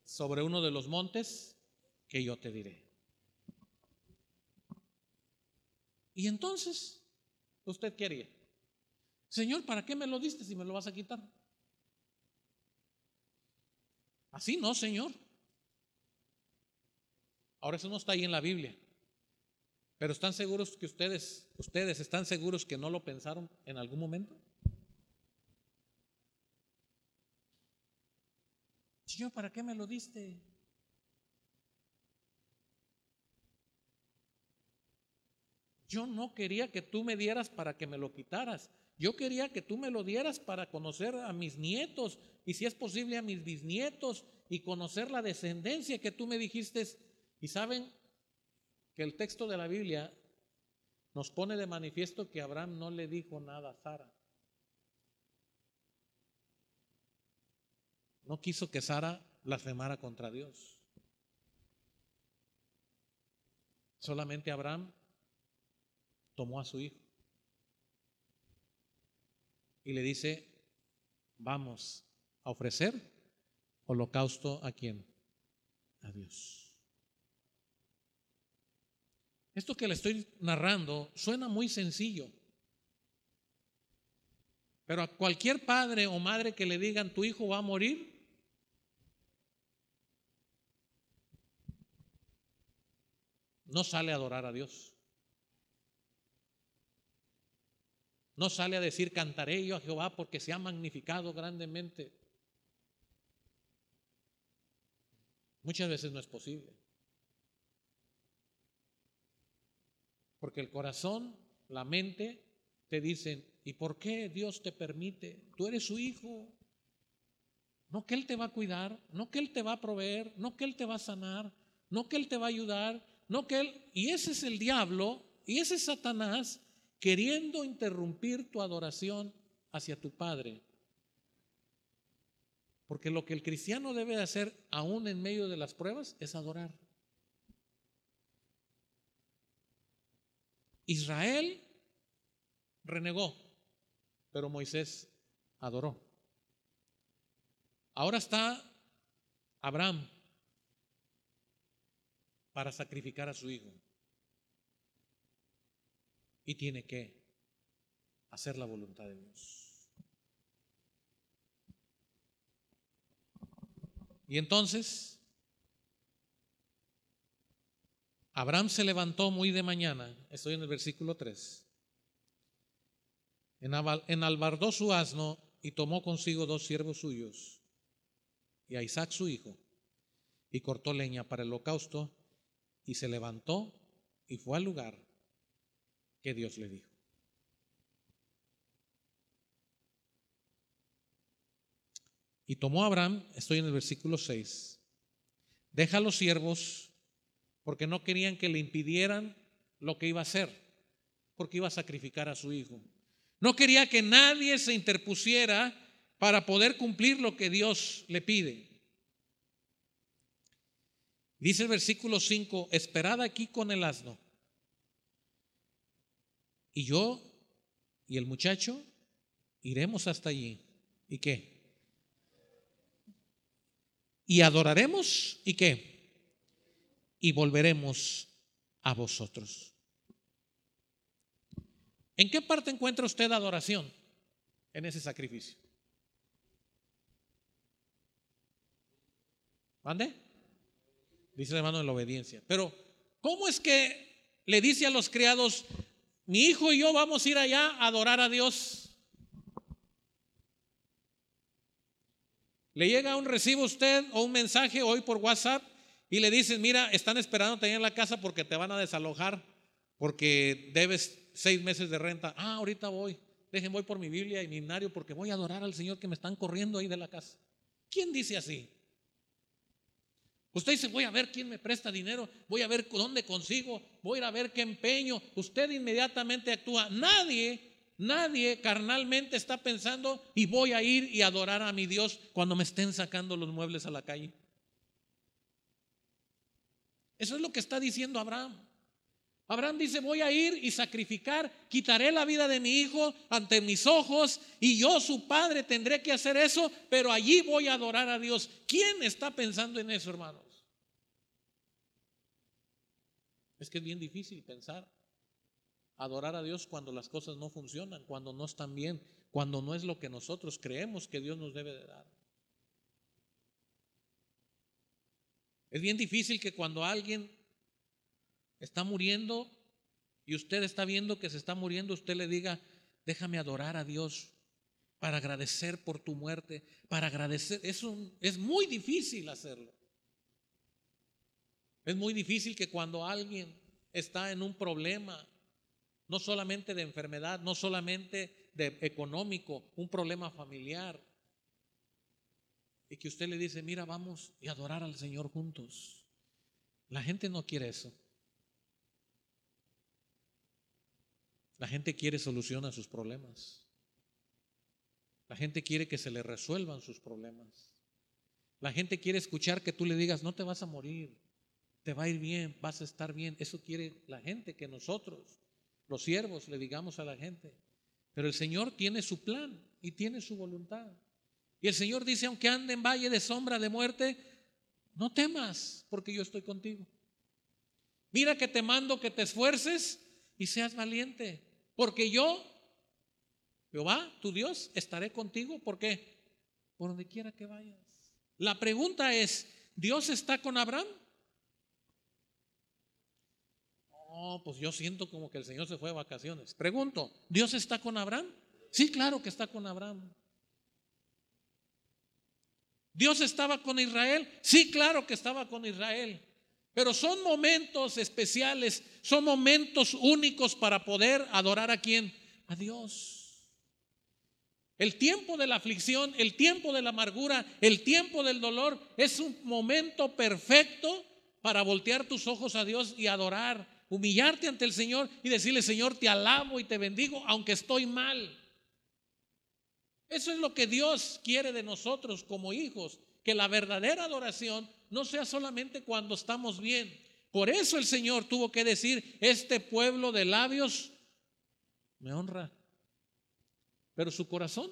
[0.05, 1.57] Sobre uno de los montes
[2.09, 2.85] que yo te diré.
[6.15, 7.03] Y entonces,
[7.65, 8.29] ¿usted qué haría?
[9.29, 11.21] Señor, ¿para qué me lo diste si me lo vas a quitar?
[14.31, 15.13] Así no, Señor.
[17.61, 18.77] Ahora eso no está ahí en la Biblia.
[19.99, 24.37] Pero ¿están seguros que ustedes, ustedes están seguros que no lo pensaron en algún momento?
[29.15, 30.43] Señor, ¿para qué me lo diste?
[35.87, 38.73] Yo no quería que tú me dieras para que me lo quitaras.
[38.99, 42.75] Yo quería que tú me lo dieras para conocer a mis nietos y si es
[42.75, 46.85] posible a mis bisnietos y conocer la descendencia que tú me dijiste.
[47.41, 47.93] Y saben
[48.95, 50.13] que el texto de la Biblia
[51.15, 54.14] nos pone de manifiesto que Abraham no le dijo nada a Sara.
[58.27, 60.79] No quiso que Sara blasfemara contra Dios.
[63.99, 64.93] Solamente Abraham
[66.35, 67.01] tomó a su hijo
[69.85, 70.49] y le dice,
[71.39, 72.05] vamos
[72.43, 72.95] a ofrecer
[73.87, 75.07] holocausto a quién?
[76.03, 76.73] A Dios.
[79.55, 82.29] Esto que le estoy narrando suena muy sencillo.
[84.87, 88.14] Pero a cualquier padre o madre que le digan tu hijo va a morir,
[93.75, 94.95] no sale a adorar a Dios.
[98.37, 102.13] No sale a decir cantaré yo a Jehová porque se ha magnificado grandemente.
[105.65, 106.73] Muchas veces no es posible.
[110.39, 112.45] Porque el corazón, la mente,
[112.89, 115.51] te dicen, ¿y por qué Dios te permite?
[115.57, 116.49] Tú eres su hijo.
[117.89, 120.57] No que Él te va a cuidar, no que Él te va a proveer, no
[120.57, 121.53] que Él te va a sanar,
[121.91, 123.91] no que Él te va a ayudar, no que Él...
[123.93, 126.61] Y ese es el diablo, y ese es Satanás
[126.99, 129.33] queriendo interrumpir tu adoración
[129.73, 130.63] hacia tu Padre.
[132.87, 136.75] Porque lo que el cristiano debe hacer aún en medio de las pruebas es adorar.
[140.87, 141.63] Israel
[142.85, 143.35] renegó,
[144.33, 145.11] pero Moisés
[145.61, 145.99] adoró.
[147.95, 148.63] Ahora está
[149.63, 150.14] Abraham
[152.55, 153.71] para sacrificar a su hijo.
[156.47, 157.21] Y tiene que
[158.31, 159.91] hacer la voluntad de Dios.
[164.27, 165.21] Y entonces
[168.33, 171.67] Abraham se levantó muy de mañana, estoy en el versículo 3,
[173.61, 177.61] enalbardó su asno y tomó consigo dos siervos suyos
[178.67, 179.57] y a Isaac su hijo,
[180.51, 182.11] y cortó leña para el holocausto,
[182.87, 183.73] y se levantó
[184.27, 184.99] y fue al lugar
[186.21, 186.91] que Dios le dijo.
[192.47, 194.81] Y tomó Abraham, estoy en el versículo 6,
[195.73, 196.91] deja a los siervos
[197.63, 199.35] porque no querían que le impidieran
[199.81, 200.51] lo que iba a hacer,
[201.37, 202.83] porque iba a sacrificar a su hijo.
[203.41, 205.75] No quería que nadie se interpusiera
[206.19, 208.74] para poder cumplir lo que Dios le pide.
[211.45, 214.19] Dice el versículo 5, esperad aquí con el asno.
[216.73, 217.23] Y yo
[218.09, 218.83] y el muchacho
[219.63, 220.61] iremos hasta allí.
[221.07, 221.63] ¿Y qué?
[224.27, 225.41] Y adoraremos.
[225.45, 225.95] ¿Y qué?
[227.25, 228.29] y volveremos
[228.83, 229.75] a vosotros.
[232.19, 233.91] ¿En qué parte encuentra usted adoración
[234.75, 235.57] en ese sacrificio?
[239.83, 240.24] ¿Mande?
[241.37, 242.43] Dice hermano en la obediencia.
[242.47, 242.73] Pero,
[243.21, 245.65] ¿cómo es que le dice a los criados,
[246.27, 248.97] mi hijo y yo vamos a ir allá a adorar a Dios?
[252.75, 255.63] ¿Le llega un recibo a usted o un mensaje hoy por WhatsApp?
[256.15, 259.45] y le dices, mira, están esperando tener la casa porque te van a desalojar,
[259.99, 262.33] porque debes seis meses de renta.
[262.37, 263.19] Ah, ahorita voy,
[263.51, 266.07] dejen, voy por mi Biblia y mi himnario porque voy a adorar al Señor que
[266.07, 267.37] me están corriendo ahí de la casa.
[267.91, 268.71] ¿Quién dice así?
[270.55, 274.21] Usted dice, voy a ver quién me presta dinero, voy a ver dónde consigo, voy
[274.21, 275.21] a ver qué empeño.
[275.35, 276.89] Usted inmediatamente actúa.
[276.91, 282.55] Nadie, nadie carnalmente está pensando y voy a ir y adorar a mi Dios cuando
[282.55, 284.31] me estén sacando los muebles a la calle.
[287.19, 288.57] Eso es lo que está diciendo Abraham.
[289.49, 293.87] Abraham dice, voy a ir y sacrificar, quitaré la vida de mi hijo ante mis
[293.87, 298.21] ojos y yo, su padre, tendré que hacer eso, pero allí voy a adorar a
[298.21, 298.49] Dios.
[298.69, 300.44] ¿Quién está pensando en eso, hermanos?
[303.59, 304.89] Es que es bien difícil pensar,
[305.97, 309.01] adorar a Dios cuando las cosas no funcionan, cuando no están bien,
[309.31, 312.07] cuando no es lo que nosotros creemos que Dios nos debe de dar.
[315.71, 317.31] Es bien difícil que cuando alguien
[318.61, 319.51] está muriendo
[320.25, 322.61] y usted está viendo que se está muriendo, usted le diga,
[323.05, 324.31] déjame adorar a Dios
[324.99, 327.61] para agradecer por tu muerte, para agradecer.
[327.63, 327.83] Es,
[328.21, 329.75] es muy difícil hacerlo.
[331.85, 333.55] Es muy difícil que cuando alguien
[333.93, 335.29] está en un problema,
[336.09, 341.01] no solamente de enfermedad, no solamente de económico, un problema familiar,
[342.89, 346.07] y que usted le dice, mira, vamos y adorar al Señor juntos.
[346.89, 347.93] La gente no quiere eso.
[351.57, 353.67] La gente quiere solución a sus problemas.
[355.29, 357.73] La gente quiere que se le resuelvan sus problemas.
[358.61, 361.19] La gente quiere escuchar que tú le digas, no te vas a morir,
[361.85, 363.37] te va a ir bien, vas a estar bien.
[363.39, 365.39] Eso quiere la gente, que nosotros,
[365.87, 367.55] los siervos, le digamos a la gente.
[368.15, 370.91] Pero el Señor tiene su plan y tiene su voluntad.
[371.61, 374.17] Y el Señor dice, aunque ande en valle de sombra de muerte,
[374.95, 376.87] no temas, porque yo estoy contigo.
[378.13, 380.01] Mira que te mando que te esfuerces
[380.39, 381.45] y seas valiente,
[381.77, 382.43] porque yo,
[383.73, 385.59] Jehová, tu Dios, estaré contigo.
[385.59, 386.19] ¿Por qué?
[386.79, 387.79] Por donde quiera que vayas.
[388.39, 390.87] La pregunta es, ¿Dios está con Abraham?
[394.15, 396.55] No, pues yo siento como que el Señor se fue de vacaciones.
[396.55, 398.27] Pregunto, ¿Dios está con Abraham?
[398.71, 400.09] Sí, claro que está con Abraham.
[402.93, 404.29] ¿Dios estaba con Israel?
[404.41, 406.21] Sí, claro que estaba con Israel.
[406.75, 412.15] Pero son momentos especiales, son momentos únicos para poder adorar a quién?
[412.47, 413.43] A Dios.
[414.79, 419.19] El tiempo de la aflicción, el tiempo de la amargura, el tiempo del dolor es
[419.19, 421.05] un momento perfecto
[421.43, 425.95] para voltear tus ojos a Dios y adorar, humillarte ante el Señor y decirle, Señor,
[425.97, 428.41] te alabo y te bendigo aunque estoy mal.
[430.09, 435.05] Eso es lo que Dios quiere de nosotros como hijos, que la verdadera adoración no
[435.05, 437.03] sea solamente cuando estamos bien.
[437.31, 440.93] Por eso el Señor tuvo que decir, este pueblo de labios
[441.99, 442.53] me honra,
[443.95, 444.71] pero su corazón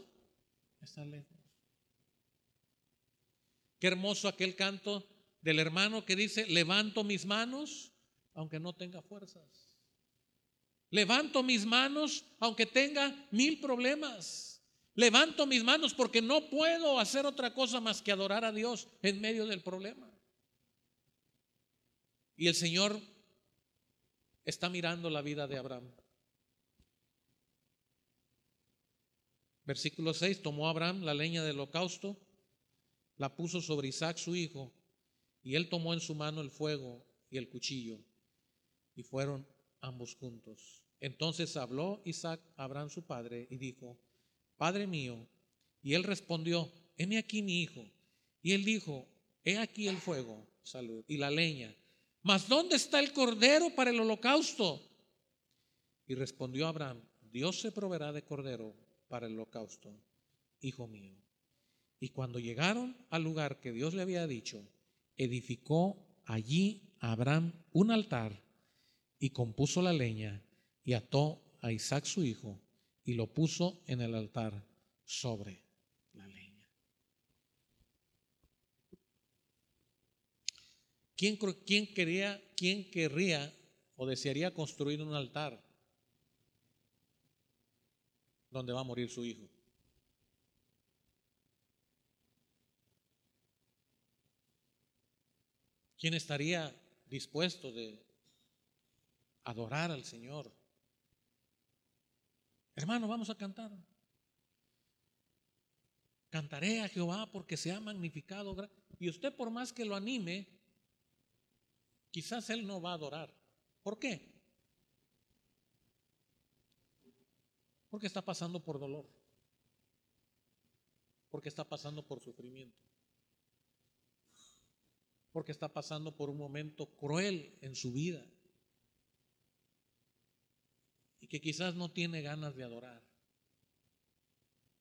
[0.81, 1.37] está lejos.
[3.81, 5.09] Qué hermoso aquel canto
[5.41, 7.92] del hermano que dice, levanto mis manos
[8.35, 9.71] aunque no tenga fuerzas.
[10.91, 14.63] Levanto mis manos aunque tenga mil problemas.
[14.95, 19.21] Levanto mis manos porque no puedo hacer otra cosa más que adorar a Dios en
[19.21, 20.11] medio del problema.
[22.37, 23.01] Y el Señor
[24.45, 25.91] está mirando la vida de Abraham.
[29.65, 32.19] Versículo 6, tomó Abraham la leña del holocausto,
[33.17, 34.75] la puso sobre Isaac su hijo,
[35.43, 38.01] y él tomó en su mano el fuego y el cuchillo,
[38.95, 39.47] y fueron
[39.81, 40.83] ambos juntos.
[41.01, 43.99] Entonces habló Isaac a Abraham su padre y dijo,
[44.57, 45.29] Padre mío,
[45.83, 47.85] y él respondió, heme aquí mi hijo.
[48.43, 49.09] Y él dijo,
[49.45, 50.47] he aquí el fuego,
[51.09, 51.75] y la leña,
[52.23, 54.81] mas ¿dónde está el cordero para el holocausto?
[56.07, 58.75] Y respondió Abraham, Dios se proveerá de cordero
[59.09, 59.93] para el holocausto,
[60.61, 61.17] hijo mío.
[61.99, 64.65] Y cuando llegaron al lugar que Dios le había dicho,
[65.17, 68.41] edificó allí Abraham un altar
[69.23, 70.43] y compuso la leña
[70.83, 72.61] y ató a Isaac su hijo
[73.05, 74.67] y lo puso en el altar
[75.05, 75.63] sobre
[81.15, 81.39] ¿Quién,
[81.95, 83.55] quería, quién querría
[83.95, 85.63] o desearía construir un altar
[88.51, 89.49] donde va a morir su hijo?
[95.97, 96.75] ¿Quién estaría
[97.07, 98.12] dispuesto de
[99.45, 100.53] adorar al Señor?
[102.75, 103.71] Hermano, vamos a cantar.
[106.31, 108.57] Cantaré a Jehová porque se ha magnificado.
[108.99, 110.49] Y usted por más que lo anime,
[112.11, 113.35] quizás él no va a adorar.
[113.83, 114.33] ¿Por qué?
[117.91, 119.07] Porque está pasando por dolor.
[121.29, 122.81] Porque está pasando por sufrimiento.
[125.33, 128.25] Porque está pasando por un momento cruel en su vida.
[131.23, 133.03] Y que quizás no tiene ganas de adorar.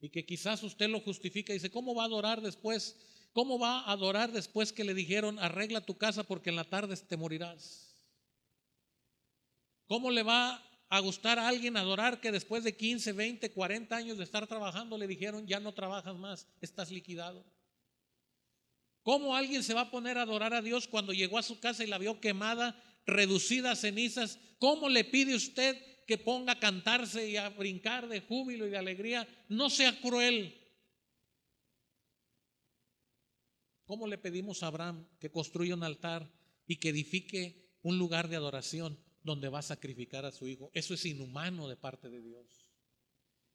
[0.02, 2.98] Y que quizás usted lo justifica y dice, ¿cómo va a adorar después
[3.34, 6.98] ¿Cómo va a adorar después que le dijeron, arregla tu casa porque en la tarde
[6.98, 7.96] te morirás?
[9.88, 14.18] ¿Cómo le va a gustar a alguien adorar que después de 15, 20, 40 años
[14.18, 17.46] de estar trabajando le dijeron, ya no trabajas más, estás liquidado?
[19.02, 21.84] ¿Cómo alguien se va a poner a adorar a Dios cuando llegó a su casa
[21.84, 24.40] y la vio quemada, reducida a cenizas?
[24.60, 25.78] ¿Cómo le pide usted
[26.12, 29.26] que ponga a cantarse y a brincar de júbilo y de alegría?
[29.48, 30.54] No sea cruel.
[33.86, 36.30] ¿Cómo le pedimos a Abraham que construya un altar
[36.68, 40.70] y que edifique un lugar de adoración donde va a sacrificar a su hijo?
[40.74, 42.68] Eso es inhumano de parte de Dios.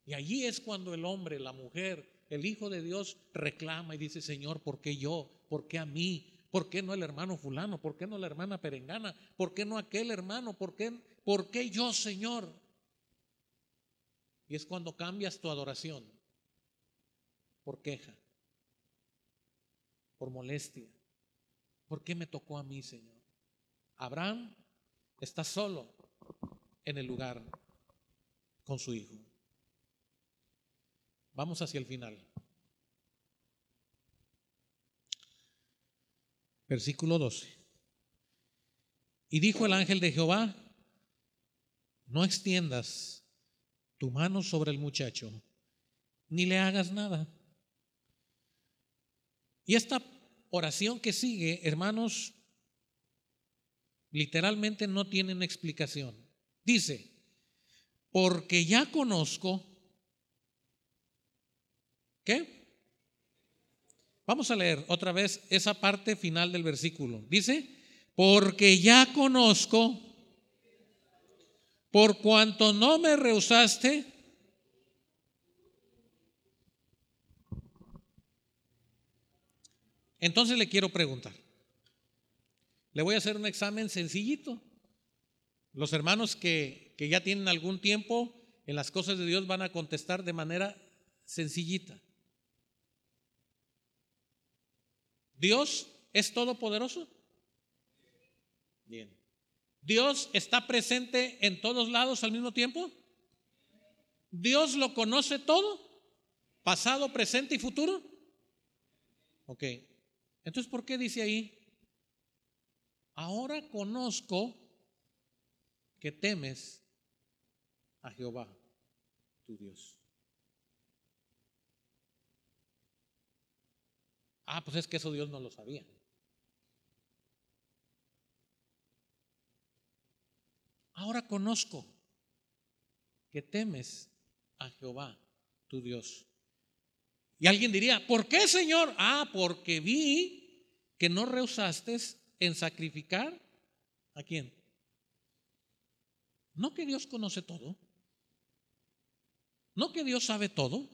[0.07, 4.23] Y allí es cuando el hombre, la mujer, el Hijo de Dios reclama y dice,
[4.23, 5.31] Señor, ¿por qué yo?
[5.51, 6.36] ¿Por qué a mí?
[6.57, 7.79] ¿Por qué no el hermano fulano?
[7.79, 9.15] ¿Por qué no la hermana perengana?
[9.37, 10.55] ¿Por qué no aquel hermano?
[10.55, 10.91] ¿Por qué,
[11.23, 12.51] ¿Por qué yo, Señor?
[14.49, 16.03] Y es cuando cambias tu adoración
[17.63, 18.15] por queja,
[20.17, 20.89] por molestia.
[21.89, 23.21] ¿Por qué me tocó a mí, Señor?
[23.97, 24.57] Abraham
[25.21, 25.95] está solo
[26.87, 27.45] en el lugar
[28.65, 29.15] con su hijo.
[31.35, 32.17] Vamos hacia el final.
[36.69, 37.47] Versículo 12.
[39.29, 40.55] Y dijo el ángel de Jehová,
[42.07, 43.25] no extiendas
[43.99, 45.43] tu mano sobre el muchacho,
[46.29, 47.29] ni le hagas nada.
[49.64, 50.03] Y esta
[50.51, 52.35] oración que sigue, hermanos,
[54.11, 56.14] literalmente no tienen explicación.
[56.64, 57.12] Dice,
[58.11, 59.77] porque ya conozco
[62.27, 62.66] ¿Qué?
[64.27, 67.24] Vamos a leer otra vez esa parte final del versículo.
[67.29, 67.70] Dice,
[68.16, 70.03] porque ya conozco,
[71.93, 74.05] por cuanto no me rehusaste,
[80.18, 81.33] entonces le quiero preguntar.
[82.93, 84.61] Le voy a hacer un examen sencillito.
[85.72, 88.35] Los hermanos que, que ya tienen algún tiempo
[88.66, 90.77] en las cosas de Dios van a contestar de manera
[91.27, 92.01] sencillita.
[95.39, 97.09] ¿Dios es todopoderoso?
[98.87, 99.14] Bien.
[99.82, 102.91] ¿Dios está presente en todos lados al mismo tiempo?
[104.30, 105.80] ¿Dios lo conoce todo?
[106.62, 108.03] ¿Pasado, presente y futuro?
[109.47, 109.62] Ok.
[110.45, 111.57] Entonces, ¿por qué dice ahí?
[113.14, 114.55] Ahora conozco
[115.99, 116.82] que temes
[118.03, 118.47] a Jehová,
[119.47, 119.95] tu Dios.
[124.47, 125.84] Ah, pues es que eso Dios no lo sabía.
[130.94, 131.84] Ahora conozco
[133.30, 134.09] que temes
[134.59, 135.18] a Jehová,
[135.68, 136.24] tu Dios.
[137.38, 138.94] Y alguien diría, ¿por qué, Señor?
[138.97, 140.47] Ah, porque vi
[140.97, 141.99] que no rehusaste
[142.40, 143.38] en sacrificar
[144.14, 144.55] a quién.
[146.55, 147.76] No que Dios conoce todo.
[149.74, 150.88] No que Dios sabe todo.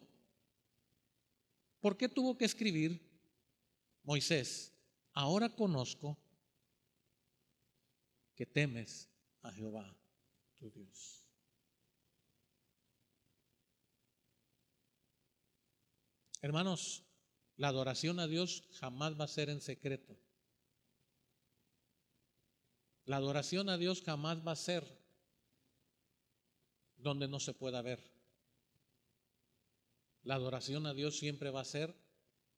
[1.80, 3.11] ¿Por qué tuvo que escribir
[4.02, 4.72] Moisés,
[5.12, 6.18] ahora conozco
[8.34, 9.08] que temes
[9.42, 9.96] a Jehová,
[10.58, 11.24] tu Dios.
[16.40, 17.04] Hermanos,
[17.56, 20.18] la adoración a Dios jamás va a ser en secreto.
[23.04, 25.00] La adoración a Dios jamás va a ser
[26.96, 28.12] donde no se pueda ver.
[30.24, 32.01] La adoración a Dios siempre va a ser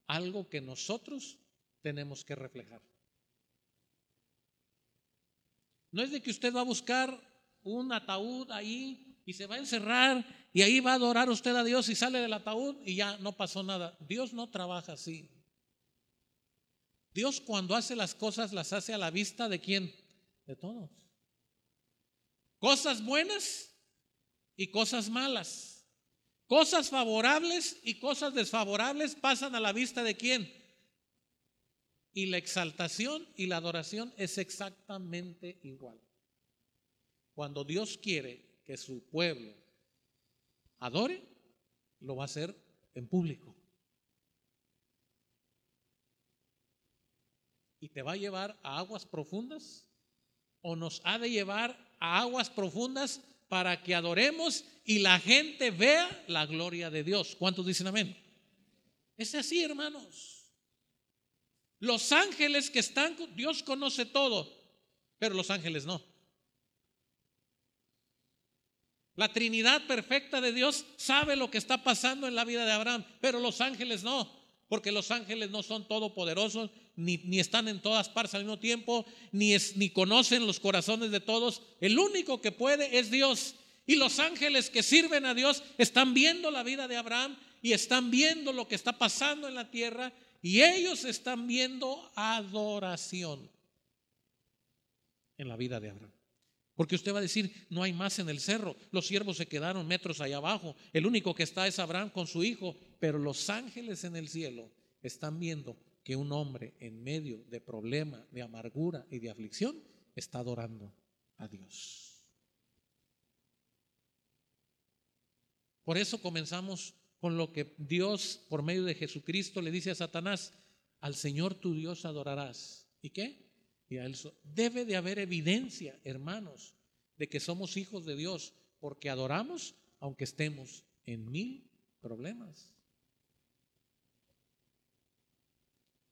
[0.07, 1.39] algo que nosotros
[1.81, 2.83] tenemos que reflejar.
[5.91, 7.21] No es de que usted va a buscar
[7.63, 11.65] un ataúd ahí y se va a encerrar y ahí va a adorar usted a
[11.65, 13.97] Dios y sale del ataúd y ya no pasó nada.
[14.01, 15.31] Dios no trabaja así.
[17.13, 19.95] Dios cuando hace las cosas las hace a la vista de quién?
[20.47, 20.91] De todos.
[22.59, 23.71] Cosas buenas
[24.57, 25.74] y cosas malas.
[26.55, 30.49] Cosas favorables y cosas desfavorables pasan a la vista de quién.
[32.13, 36.01] Y la exaltación y la adoración es exactamente igual.
[37.35, 39.53] Cuando Dios quiere que su pueblo
[40.79, 41.25] adore,
[41.99, 42.57] lo va a hacer
[42.95, 43.53] en público.
[47.81, 49.89] ¿Y te va a llevar a aguas profundas?
[50.61, 53.21] ¿O nos ha de llevar a aguas profundas
[53.55, 57.37] para que adoremos y la gente vea la gloria de Dios.
[57.39, 58.21] ¿Cuántos dicen amén?
[59.17, 60.51] Es así, hermanos.
[61.79, 64.53] Los ángeles que están, Dios conoce todo,
[65.21, 66.03] pero los ángeles no.
[69.15, 73.05] La Trinidad perfecta de Dios sabe lo que está pasando en la vida de Abraham,
[73.21, 74.29] pero los ángeles no,
[74.67, 79.55] porque los ángeles no son todopoderosos ni, están en todas partes al mismo tiempo, ni,
[79.55, 81.62] es, ni conocen los corazones de todos.
[81.80, 83.57] El único que puede es Dios.
[83.86, 88.11] Y los ángeles que sirven a Dios están viendo la vida de Abraham y están
[88.11, 93.51] viendo lo que está pasando en la tierra y ellos están viendo adoración
[95.36, 96.12] en la vida de Abraham.
[96.74, 99.86] Porque usted va a decir, no hay más en el cerro, los siervos se quedaron
[99.86, 104.03] metros allá abajo, el único que está es Abraham con su hijo, pero los ángeles
[104.05, 104.70] en el cielo
[105.01, 109.83] están viendo que un hombre en medio de problema, de amargura y de aflicción
[110.15, 110.93] está adorando
[111.39, 112.23] a Dios.
[115.83, 120.53] Por eso comenzamos con lo que Dios, por medio de Jesucristo, le dice a Satanás,
[121.01, 122.87] al Señor tu Dios adorarás.
[123.03, 123.45] ¿Y qué?
[124.43, 126.75] Debe de haber evidencia, hermanos,
[127.17, 132.75] de que somos hijos de Dios, porque adoramos aunque estemos en mil problemas.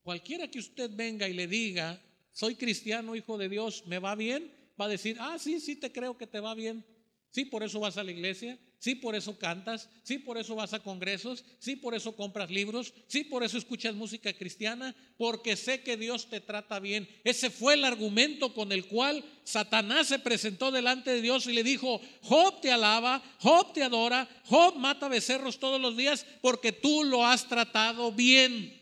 [0.02, 2.00] Cualquiera que usted venga y le diga,
[2.32, 4.52] soy cristiano, hijo de Dios, ¿me va bien?
[4.80, 6.84] Va a decir, ah, sí, sí, te creo que te va bien.
[7.30, 10.74] Sí, por eso vas a la iglesia, sí, por eso cantas, sí, por eso vas
[10.74, 15.82] a congresos, sí, por eso compras libros, sí, por eso escuchas música cristiana, porque sé
[15.82, 17.08] que Dios te trata bien.
[17.24, 21.62] Ese fue el argumento con el cual Satanás se presentó delante de Dios y le
[21.62, 27.02] dijo, Job te alaba, Job te adora, Job mata becerros todos los días porque tú
[27.04, 28.81] lo has tratado bien.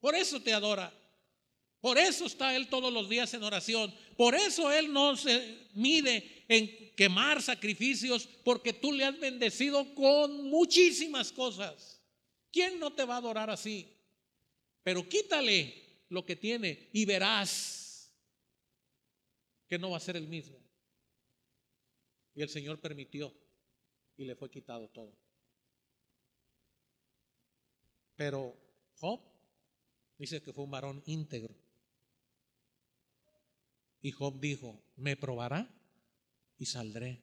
[0.00, 0.92] Por eso te adora.
[1.80, 3.94] Por eso está Él todos los días en oración.
[4.16, 10.48] Por eso Él no se mide en quemar sacrificios porque tú le has bendecido con
[10.48, 12.02] muchísimas cosas.
[12.50, 13.94] ¿Quién no te va a adorar así?
[14.82, 18.12] Pero quítale lo que tiene y verás
[19.68, 20.58] que no va a ser el mismo.
[22.34, 23.32] Y el Señor permitió
[24.16, 25.12] y le fue quitado todo.
[28.16, 28.56] Pero
[28.96, 29.20] Job
[30.18, 31.54] dice que fue un varón íntegro.
[34.00, 35.68] Y Job dijo, ¿me probará?
[36.58, 37.22] y saldré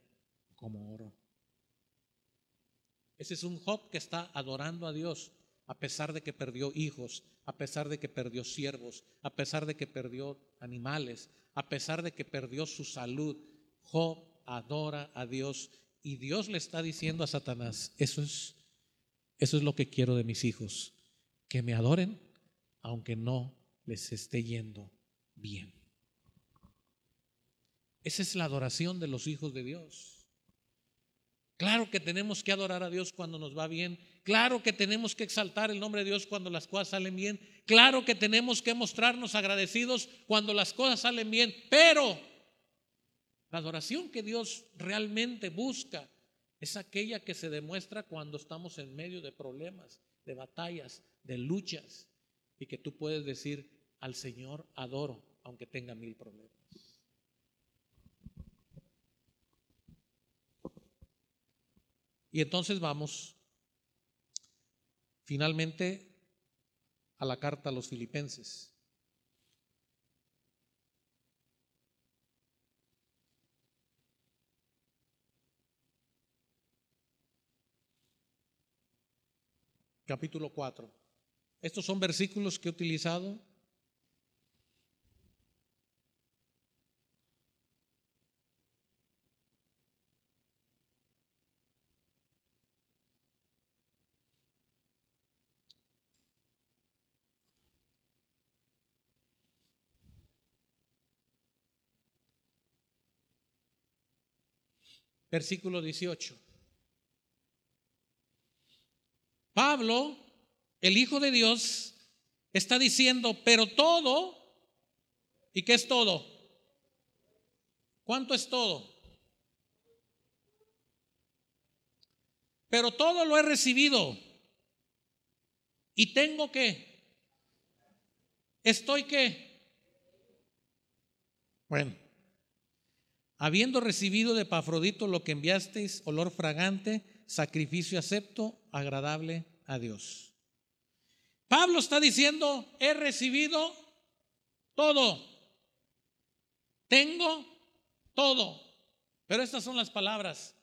[0.55, 1.13] como oro.
[3.17, 5.31] Ese es un Job que está adorando a Dios
[5.67, 9.75] a pesar de que perdió hijos, a pesar de que perdió siervos, a pesar de
[9.75, 13.37] que perdió animales, a pesar de que perdió su salud.
[13.81, 15.71] Job adora a Dios
[16.03, 18.55] y Dios le está diciendo a Satanás, eso es
[19.37, 20.93] eso es lo que quiero de mis hijos,
[21.49, 22.21] que me adoren
[22.85, 24.91] aunque no les esté yendo
[25.33, 25.73] bien.
[28.03, 30.27] Esa es la adoración de los hijos de Dios.
[31.57, 33.99] Claro que tenemos que adorar a Dios cuando nos va bien.
[34.21, 37.39] Claro que tenemos que exaltar el nombre de Dios cuando las cosas salen bien.
[37.65, 41.55] Claro que tenemos que mostrarnos agradecidos cuando las cosas salen bien.
[41.71, 42.19] Pero
[43.49, 46.07] la adoración que Dios realmente busca
[46.59, 52.09] es aquella que se demuestra cuando estamos en medio de problemas, de batallas, de luchas.
[52.59, 56.55] Y que tú puedes decir al Señor adoro, aunque tenga mil problemas.
[62.31, 63.35] Y entonces vamos
[65.23, 66.13] finalmente
[67.17, 68.75] a la carta a los filipenses.
[80.05, 81.04] Capítulo 4.
[81.65, 83.41] Estos son versículos que he utilizado
[105.31, 106.37] versículo 18.
[109.53, 110.24] Pablo,
[110.85, 111.95] el Hijo de Dios,
[112.53, 114.37] está diciendo, pero todo,
[115.51, 116.23] ¿y qué es todo?
[118.03, 118.93] ¿Cuánto es todo?
[122.69, 124.15] Pero todo lo he recibido.
[125.95, 127.03] ¿Y tengo que?
[128.61, 129.65] ¿Estoy qué?
[131.67, 131.95] Bueno,
[133.39, 140.34] habiendo recibido de Pafrodito lo que enviasteis, olor fragante, sacrificio acepto, agradable a Dios.
[141.47, 143.73] Pablo está diciendo, he recibido
[144.73, 145.23] todo,
[146.87, 147.45] tengo
[148.13, 148.61] todo.
[149.27, 150.55] Pero estas son las palabras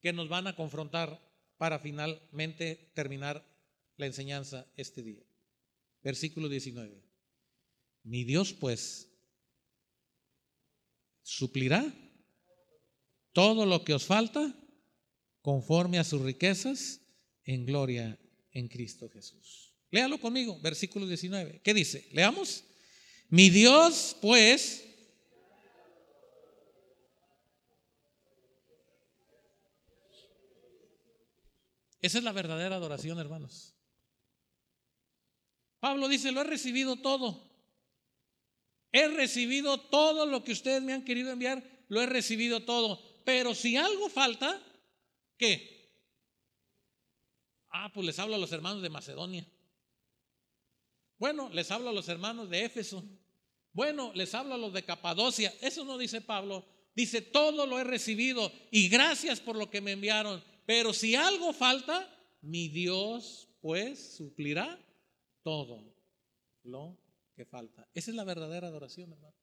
[0.00, 1.20] que nos van a confrontar
[1.56, 3.44] para finalmente terminar
[3.96, 5.22] la enseñanza este día.
[6.02, 7.02] Versículo 19.
[8.02, 9.10] Mi Dios pues
[11.22, 11.84] suplirá
[13.32, 14.54] todo lo que os falta
[15.40, 17.00] conforme a sus riquezas
[17.44, 18.18] en gloria
[18.52, 19.73] en Cristo Jesús.
[19.94, 21.60] Léalo conmigo, versículo 19.
[21.62, 22.08] ¿Qué dice?
[22.10, 22.64] Leamos.
[23.28, 24.80] Mi Dios, pues,
[32.02, 33.72] Esa es la verdadera adoración, hermanos.
[35.78, 37.48] Pablo dice, lo he recibido todo.
[38.90, 43.00] He recibido todo lo que ustedes me han querido enviar, lo he recibido todo.
[43.24, 44.60] Pero si algo falta,
[45.38, 45.88] ¿qué?
[47.70, 49.48] Ah, pues les hablo a los hermanos de Macedonia.
[51.18, 53.04] Bueno, les hablo a los hermanos de Éfeso.
[53.72, 55.52] Bueno, les hablo a los de Capadocia.
[55.60, 56.64] Eso no dice Pablo.
[56.94, 60.42] Dice, todo lo he recibido y gracias por lo que me enviaron.
[60.64, 62.08] Pero si algo falta,
[62.40, 64.78] mi Dios pues suplirá
[65.42, 65.94] todo
[66.62, 66.96] lo
[67.34, 67.88] que falta.
[67.94, 69.34] Esa es la verdadera adoración, hermano.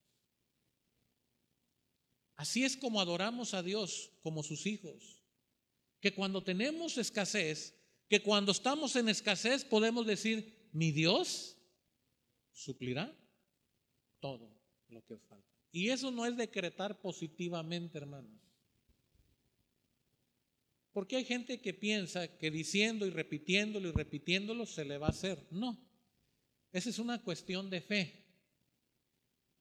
[2.35, 5.23] Así es como adoramos a Dios como sus hijos.
[5.99, 7.75] Que cuando tenemos escasez,
[8.07, 11.57] que cuando estamos en escasez podemos decir, mi Dios
[12.61, 13.13] suplirá
[14.19, 14.55] todo
[14.89, 15.47] lo que falta.
[15.71, 18.39] Y eso no es decretar positivamente, hermanos.
[20.91, 25.11] Porque hay gente que piensa que diciendo y repitiéndolo y repitiéndolo se le va a
[25.11, 25.47] hacer.
[25.49, 25.77] No,
[26.71, 28.25] esa es una cuestión de fe.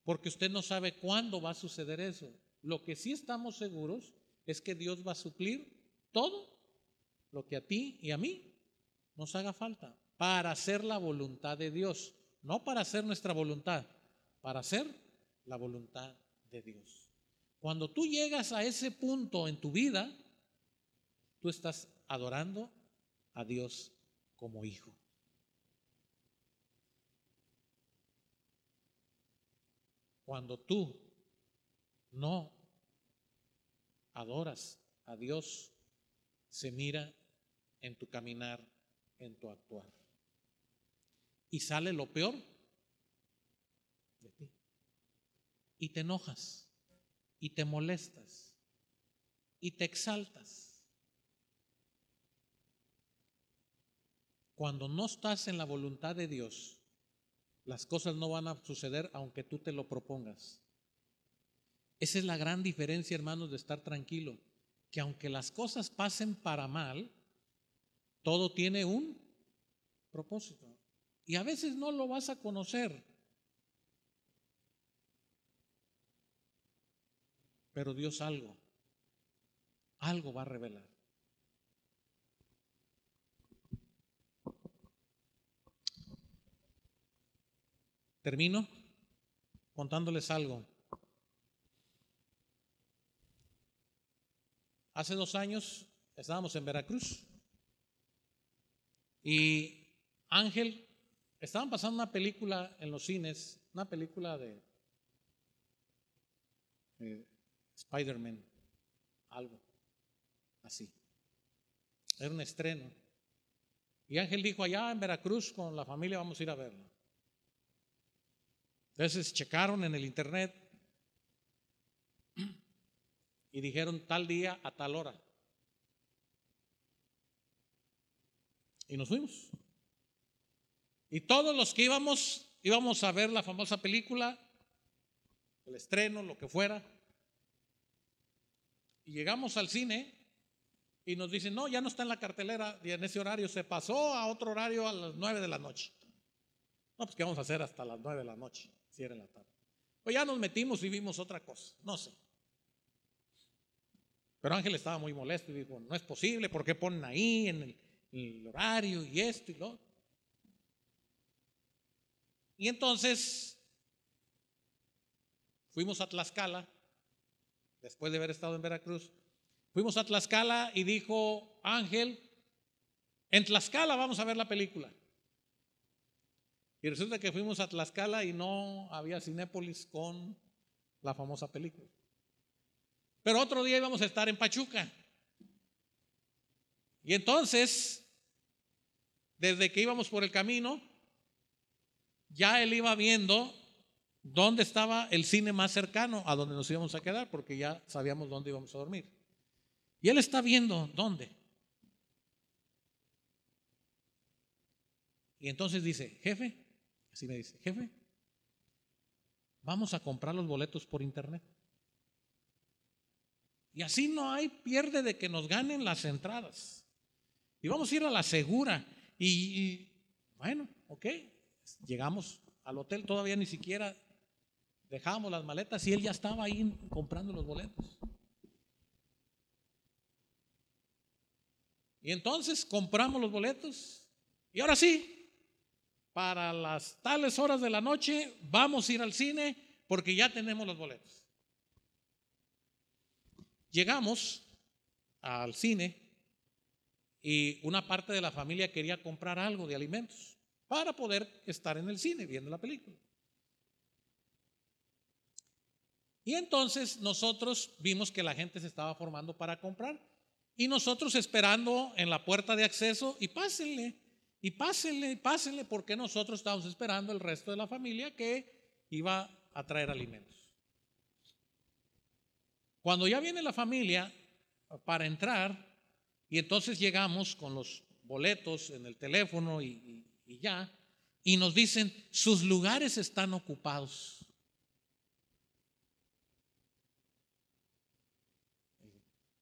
[0.04, 2.34] Porque usted no sabe cuándo va a suceder eso.
[2.62, 4.12] Lo que sí estamos seguros
[4.46, 5.72] es que Dios va a suplir
[6.10, 6.58] todo
[7.30, 8.52] lo que a ti y a mí
[9.14, 12.14] nos haga falta para hacer la voluntad de Dios.
[12.42, 13.86] No para hacer nuestra voluntad,
[14.40, 14.86] para hacer
[15.44, 16.16] la voluntad
[16.50, 17.10] de Dios.
[17.60, 20.10] Cuando tú llegas a ese punto en tu vida,
[21.40, 22.70] tú estás adorando
[23.34, 23.92] a Dios
[24.36, 24.94] como hijo.
[30.24, 30.96] Cuando tú
[32.12, 32.52] no
[34.14, 35.72] adoras a Dios,
[36.48, 37.12] se mira
[37.80, 38.64] en tu caminar,
[39.18, 39.99] en tu actuar.
[41.50, 42.34] Y sale lo peor
[44.20, 44.50] de ti.
[45.78, 46.68] Y te enojas,
[47.40, 48.54] y te molestas,
[49.60, 50.70] y te exaltas
[54.60, 56.76] Cuando no estás en la voluntad de Dios,
[57.64, 60.60] las cosas no van a suceder aunque tú te lo propongas.
[61.98, 64.38] Esa es la gran diferencia, hermanos, de estar tranquilo.
[64.90, 67.10] Que aunque las cosas pasen para mal,
[68.20, 69.18] todo tiene un
[70.10, 70.69] propósito.
[71.26, 73.04] Y a veces no lo vas a conocer.
[77.72, 78.56] Pero Dios algo,
[80.00, 80.90] algo va a revelar.
[88.22, 88.68] Termino
[89.74, 90.66] contándoles algo.
[94.92, 97.24] Hace dos años estábamos en Veracruz
[99.22, 99.86] y
[100.28, 100.86] Ángel,
[101.40, 104.62] estaban pasando una película en los cines, una película de,
[107.74, 108.44] Spider-Man,
[109.30, 109.58] algo
[110.62, 110.92] así.
[112.18, 112.90] Era un estreno.
[114.06, 116.84] Y Ángel dijo, allá en Veracruz con la familia vamos a ir a verlo.
[118.90, 120.54] Entonces checaron en el internet
[123.52, 125.18] y dijeron tal día a tal hora.
[128.88, 129.48] Y nos fuimos.
[131.10, 134.38] Y todos los que íbamos, íbamos a ver la famosa película,
[135.66, 136.82] el estreno, lo que fuera.
[139.04, 140.14] Y llegamos al cine
[141.04, 143.64] y nos dicen, no, ya no está en la cartelera y en ese horario se
[143.64, 145.92] pasó a otro horario a las nueve de la noche.
[146.96, 148.70] No, pues ¿qué vamos a hacer hasta las nueve de la noche?
[148.90, 149.48] si era la tarde.
[150.02, 152.12] Pues ya nos metimos y vimos otra cosa, no sé.
[154.40, 157.62] Pero Ángel estaba muy molesto y dijo, no es posible, ¿por qué ponen ahí en
[157.62, 157.76] el,
[158.12, 159.89] el horario y esto y lo otro?
[162.60, 163.58] Y entonces
[165.70, 166.68] fuimos a Tlaxcala,
[167.80, 169.10] después de haber estado en Veracruz,
[169.72, 172.20] fuimos a Tlaxcala y dijo Ángel,
[173.30, 174.92] en Tlaxcala vamos a ver la película.
[176.82, 180.38] Y resulta que fuimos a Tlaxcala y no había Cinépolis con
[181.00, 181.90] la famosa película.
[183.22, 184.86] Pero otro día íbamos a estar en Pachuca.
[187.02, 188.06] Y entonces,
[189.38, 190.89] desde que íbamos por el camino,
[192.30, 193.54] ya él iba viendo
[194.22, 198.28] dónde estaba el cine más cercano a donde nos íbamos a quedar, porque ya sabíamos
[198.28, 199.06] dónde íbamos a dormir.
[200.00, 201.30] Y él está viendo dónde.
[205.38, 206.60] Y entonces dice, jefe,
[207.12, 207.90] Así me dice, jefe,
[209.62, 211.42] vamos a comprar los boletos por internet.
[213.72, 216.84] Y así no hay pierde de que nos ganen las entradas.
[217.62, 218.84] Y vamos a ir a la segura.
[219.18, 219.88] Y,
[220.36, 221.06] Bueno, ok.
[221.86, 223.96] Llegamos al hotel, todavía ni siquiera
[224.88, 227.98] dejamos las maletas y él ya estaba ahí comprando los boletos.
[232.02, 234.06] Y entonces compramos los boletos
[234.52, 235.32] y ahora sí,
[236.12, 239.56] para las tales horas de la noche vamos a ir al cine
[239.86, 241.24] porque ya tenemos los boletos.
[243.70, 244.44] Llegamos
[245.20, 245.96] al cine
[247.22, 250.39] y una parte de la familia quería comprar algo de alimentos
[250.70, 252.96] para poder estar en el cine viendo la película.
[256.22, 260.00] Y entonces nosotros vimos que la gente se estaba formando para comprar
[260.54, 263.98] y nosotros esperando en la puerta de acceso y pásenle,
[264.40, 269.28] y pásenle, y pásenle, porque nosotros estábamos esperando el resto de la familia que iba
[269.52, 270.54] a traer alimentos.
[272.80, 274.14] Cuando ya viene la familia
[274.84, 275.68] para entrar,
[276.28, 280.72] y entonces llegamos con los boletos en el teléfono y, y ya,
[281.22, 284.24] y nos dicen, sus lugares están ocupados.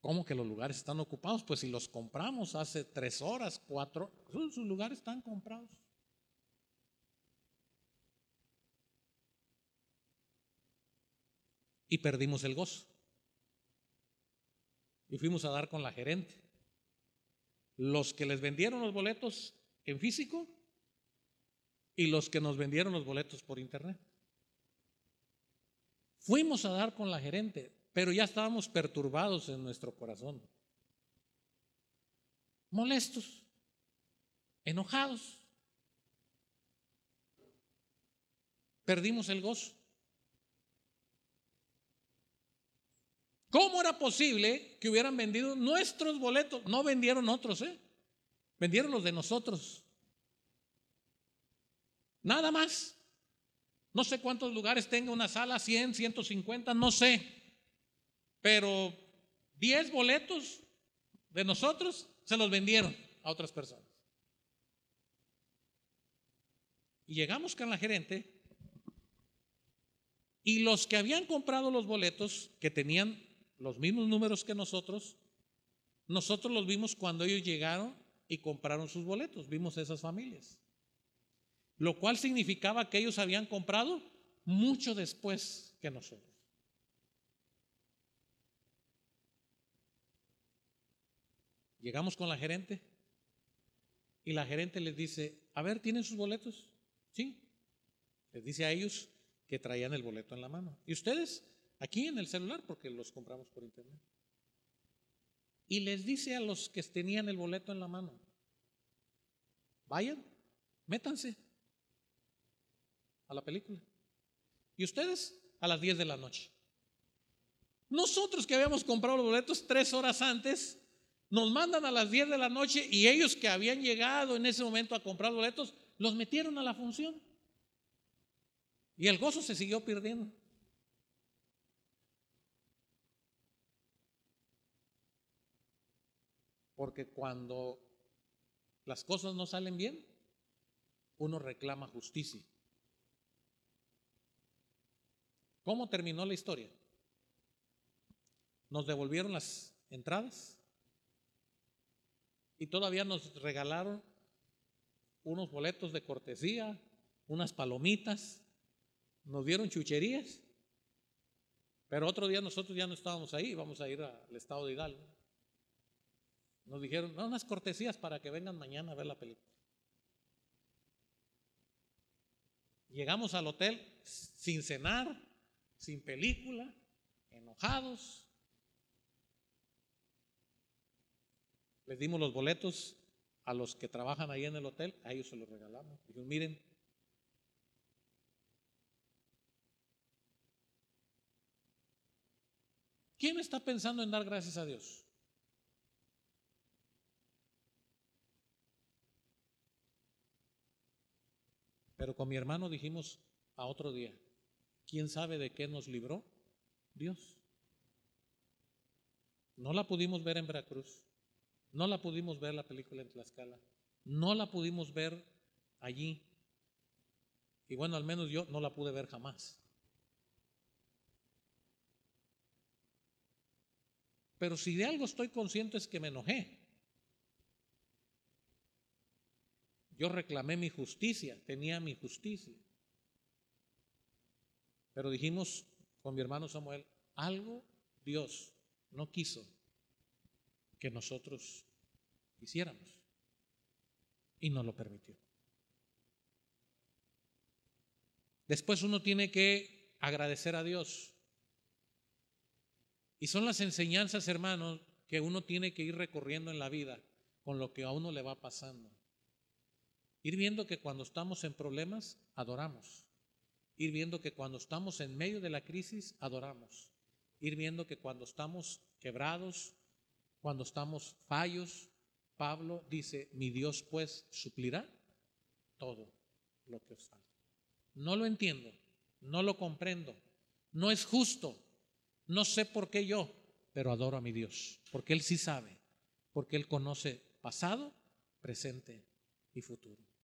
[0.01, 1.45] ¿Cómo que los lugares están ocupados?
[1.45, 5.69] Pues si los compramos hace tres horas, cuatro, sus lugares están comprados.
[11.91, 12.87] Y perdimos el gozo.
[15.09, 16.35] Y fuimos a dar con la gerente.
[17.77, 20.58] Los que les vendieron los boletos en físico
[21.99, 23.99] y los que nos vendieron los boletos por internet.
[26.21, 30.41] Fuimos a dar con la gerente pero ya estábamos perturbados en nuestro corazón,
[32.71, 33.43] molestos,
[34.65, 35.41] enojados.
[38.85, 39.73] Perdimos el gozo.
[43.51, 46.65] ¿Cómo era posible que hubieran vendido nuestros boletos?
[46.67, 47.81] No vendieron otros, ¿eh?
[48.61, 49.83] Vendieron los de nosotros.
[52.23, 52.97] Nada más.
[53.93, 57.27] No sé cuántos lugares tenga una sala, 100, 150, no sé.
[58.41, 58.95] Pero
[59.55, 60.61] 10 boletos
[61.31, 63.89] de nosotros se los vendieron a otras personas.
[67.07, 68.39] Y llegamos con la gerente
[70.43, 73.23] y los que habían comprado los boletos, que tenían
[73.59, 75.17] los mismos números que nosotros,
[76.07, 77.95] nosotros los vimos cuando ellos llegaron
[78.29, 80.59] y compraron sus boletos, vimos esas familias.
[81.79, 84.03] Lo cual significaba que ellos habían comprado
[84.45, 86.29] mucho después que nosotros.
[91.81, 92.83] Llegamos con la gerente
[94.25, 96.69] y la gerente les dice, a ver, ¿tienen sus boletos?
[97.13, 97.41] Sí.
[98.33, 99.09] Les dice a ellos
[99.47, 100.77] que traían el boleto en la mano.
[100.85, 101.45] ¿Y ustedes?
[101.79, 104.01] Aquí en el celular, porque los compramos por internet.
[105.69, 108.19] Y les dice a los que tenían el boleto en la mano,
[109.87, 110.25] vayan,
[110.87, 111.37] métanse
[113.29, 113.81] a la película.
[114.77, 115.39] ¿Y ustedes?
[115.61, 116.51] A las 10 de la noche.
[117.89, 120.79] Nosotros que habíamos comprado los boletos tres horas antes,
[121.31, 124.65] nos mandan a las 10 de la noche y ellos que habían llegado en ese
[124.65, 127.21] momento a comprar boletos, los metieron a la función.
[128.97, 130.31] Y el gozo se siguió perdiendo.
[136.75, 137.81] Porque cuando
[138.85, 140.07] las cosas no salen bien,
[141.19, 142.43] uno reclama justicia.
[145.69, 146.71] ¿Cómo terminó la historia?
[148.71, 150.57] Nos devolvieron las entradas
[152.59, 154.03] y todavía nos regalaron
[155.25, 156.81] unos boletos de cortesía,
[157.27, 158.41] unas palomitas,
[159.25, 160.41] nos dieron chucherías.
[161.91, 165.07] Pero otro día nosotros ya no estábamos ahí, vamos a ir al estado de Hidalgo.
[166.65, 169.53] Nos dijeron, no, unas cortesías para que vengan mañana a ver la película.
[172.89, 175.28] Llegamos al hotel sin cenar,
[175.79, 176.75] sin película,
[177.31, 178.29] enojados,
[181.89, 182.99] Les dimos los boletos
[183.47, 185.99] a los que trabajan ahí en el hotel, a ellos se los regalamos.
[186.07, 186.63] Dijeron, miren,
[193.17, 195.07] ¿quién está pensando en dar gracias a Dios?
[201.97, 203.19] Pero con mi hermano dijimos
[203.57, 204.13] a otro día,
[204.89, 206.25] ¿quién sabe de qué nos libró?
[206.95, 207.37] Dios.
[209.57, 211.03] No la pudimos ver en Veracruz.
[211.73, 213.61] No la pudimos ver la película en Tlaxcala.
[214.05, 215.25] No la pudimos ver
[215.81, 216.23] allí.
[217.69, 219.59] Y bueno, al menos yo no la pude ver jamás.
[224.39, 226.59] Pero si de algo estoy consciente es que me enojé.
[229.99, 232.55] Yo reclamé mi justicia, tenía mi justicia.
[234.99, 235.65] Pero dijimos
[236.03, 236.85] con mi hermano Samuel,
[237.15, 237.63] algo
[238.05, 238.53] Dios
[238.91, 239.47] no quiso
[240.81, 241.65] que nosotros
[242.41, 242.97] hiciéramos
[244.41, 245.17] y no lo permitió.
[248.49, 251.13] Después uno tiene que agradecer a Dios.
[253.21, 257.01] Y son las enseñanzas, hermanos, que uno tiene que ir recorriendo en la vida
[257.45, 258.91] con lo que a uno le va pasando.
[260.25, 263.08] Ir viendo que cuando estamos en problemas, adoramos.
[263.79, 266.91] Ir viendo que cuando estamos en medio de la crisis, adoramos.
[267.41, 269.75] Ir viendo que cuando estamos quebrados,
[270.41, 271.89] cuando estamos fallos,
[272.37, 274.89] Pablo dice, mi Dios pues suplirá
[275.79, 276.13] todo
[276.67, 277.27] lo que os falta.
[277.95, 278.73] No lo entiendo,
[279.21, 280.17] no lo comprendo,
[280.73, 281.57] no es justo,
[282.27, 283.33] no sé por qué yo,
[283.73, 285.79] pero adoro a mi Dios, porque Él sí sabe,
[286.33, 287.95] porque Él conoce pasado,
[288.41, 289.05] presente
[289.55, 290.08] y futuro.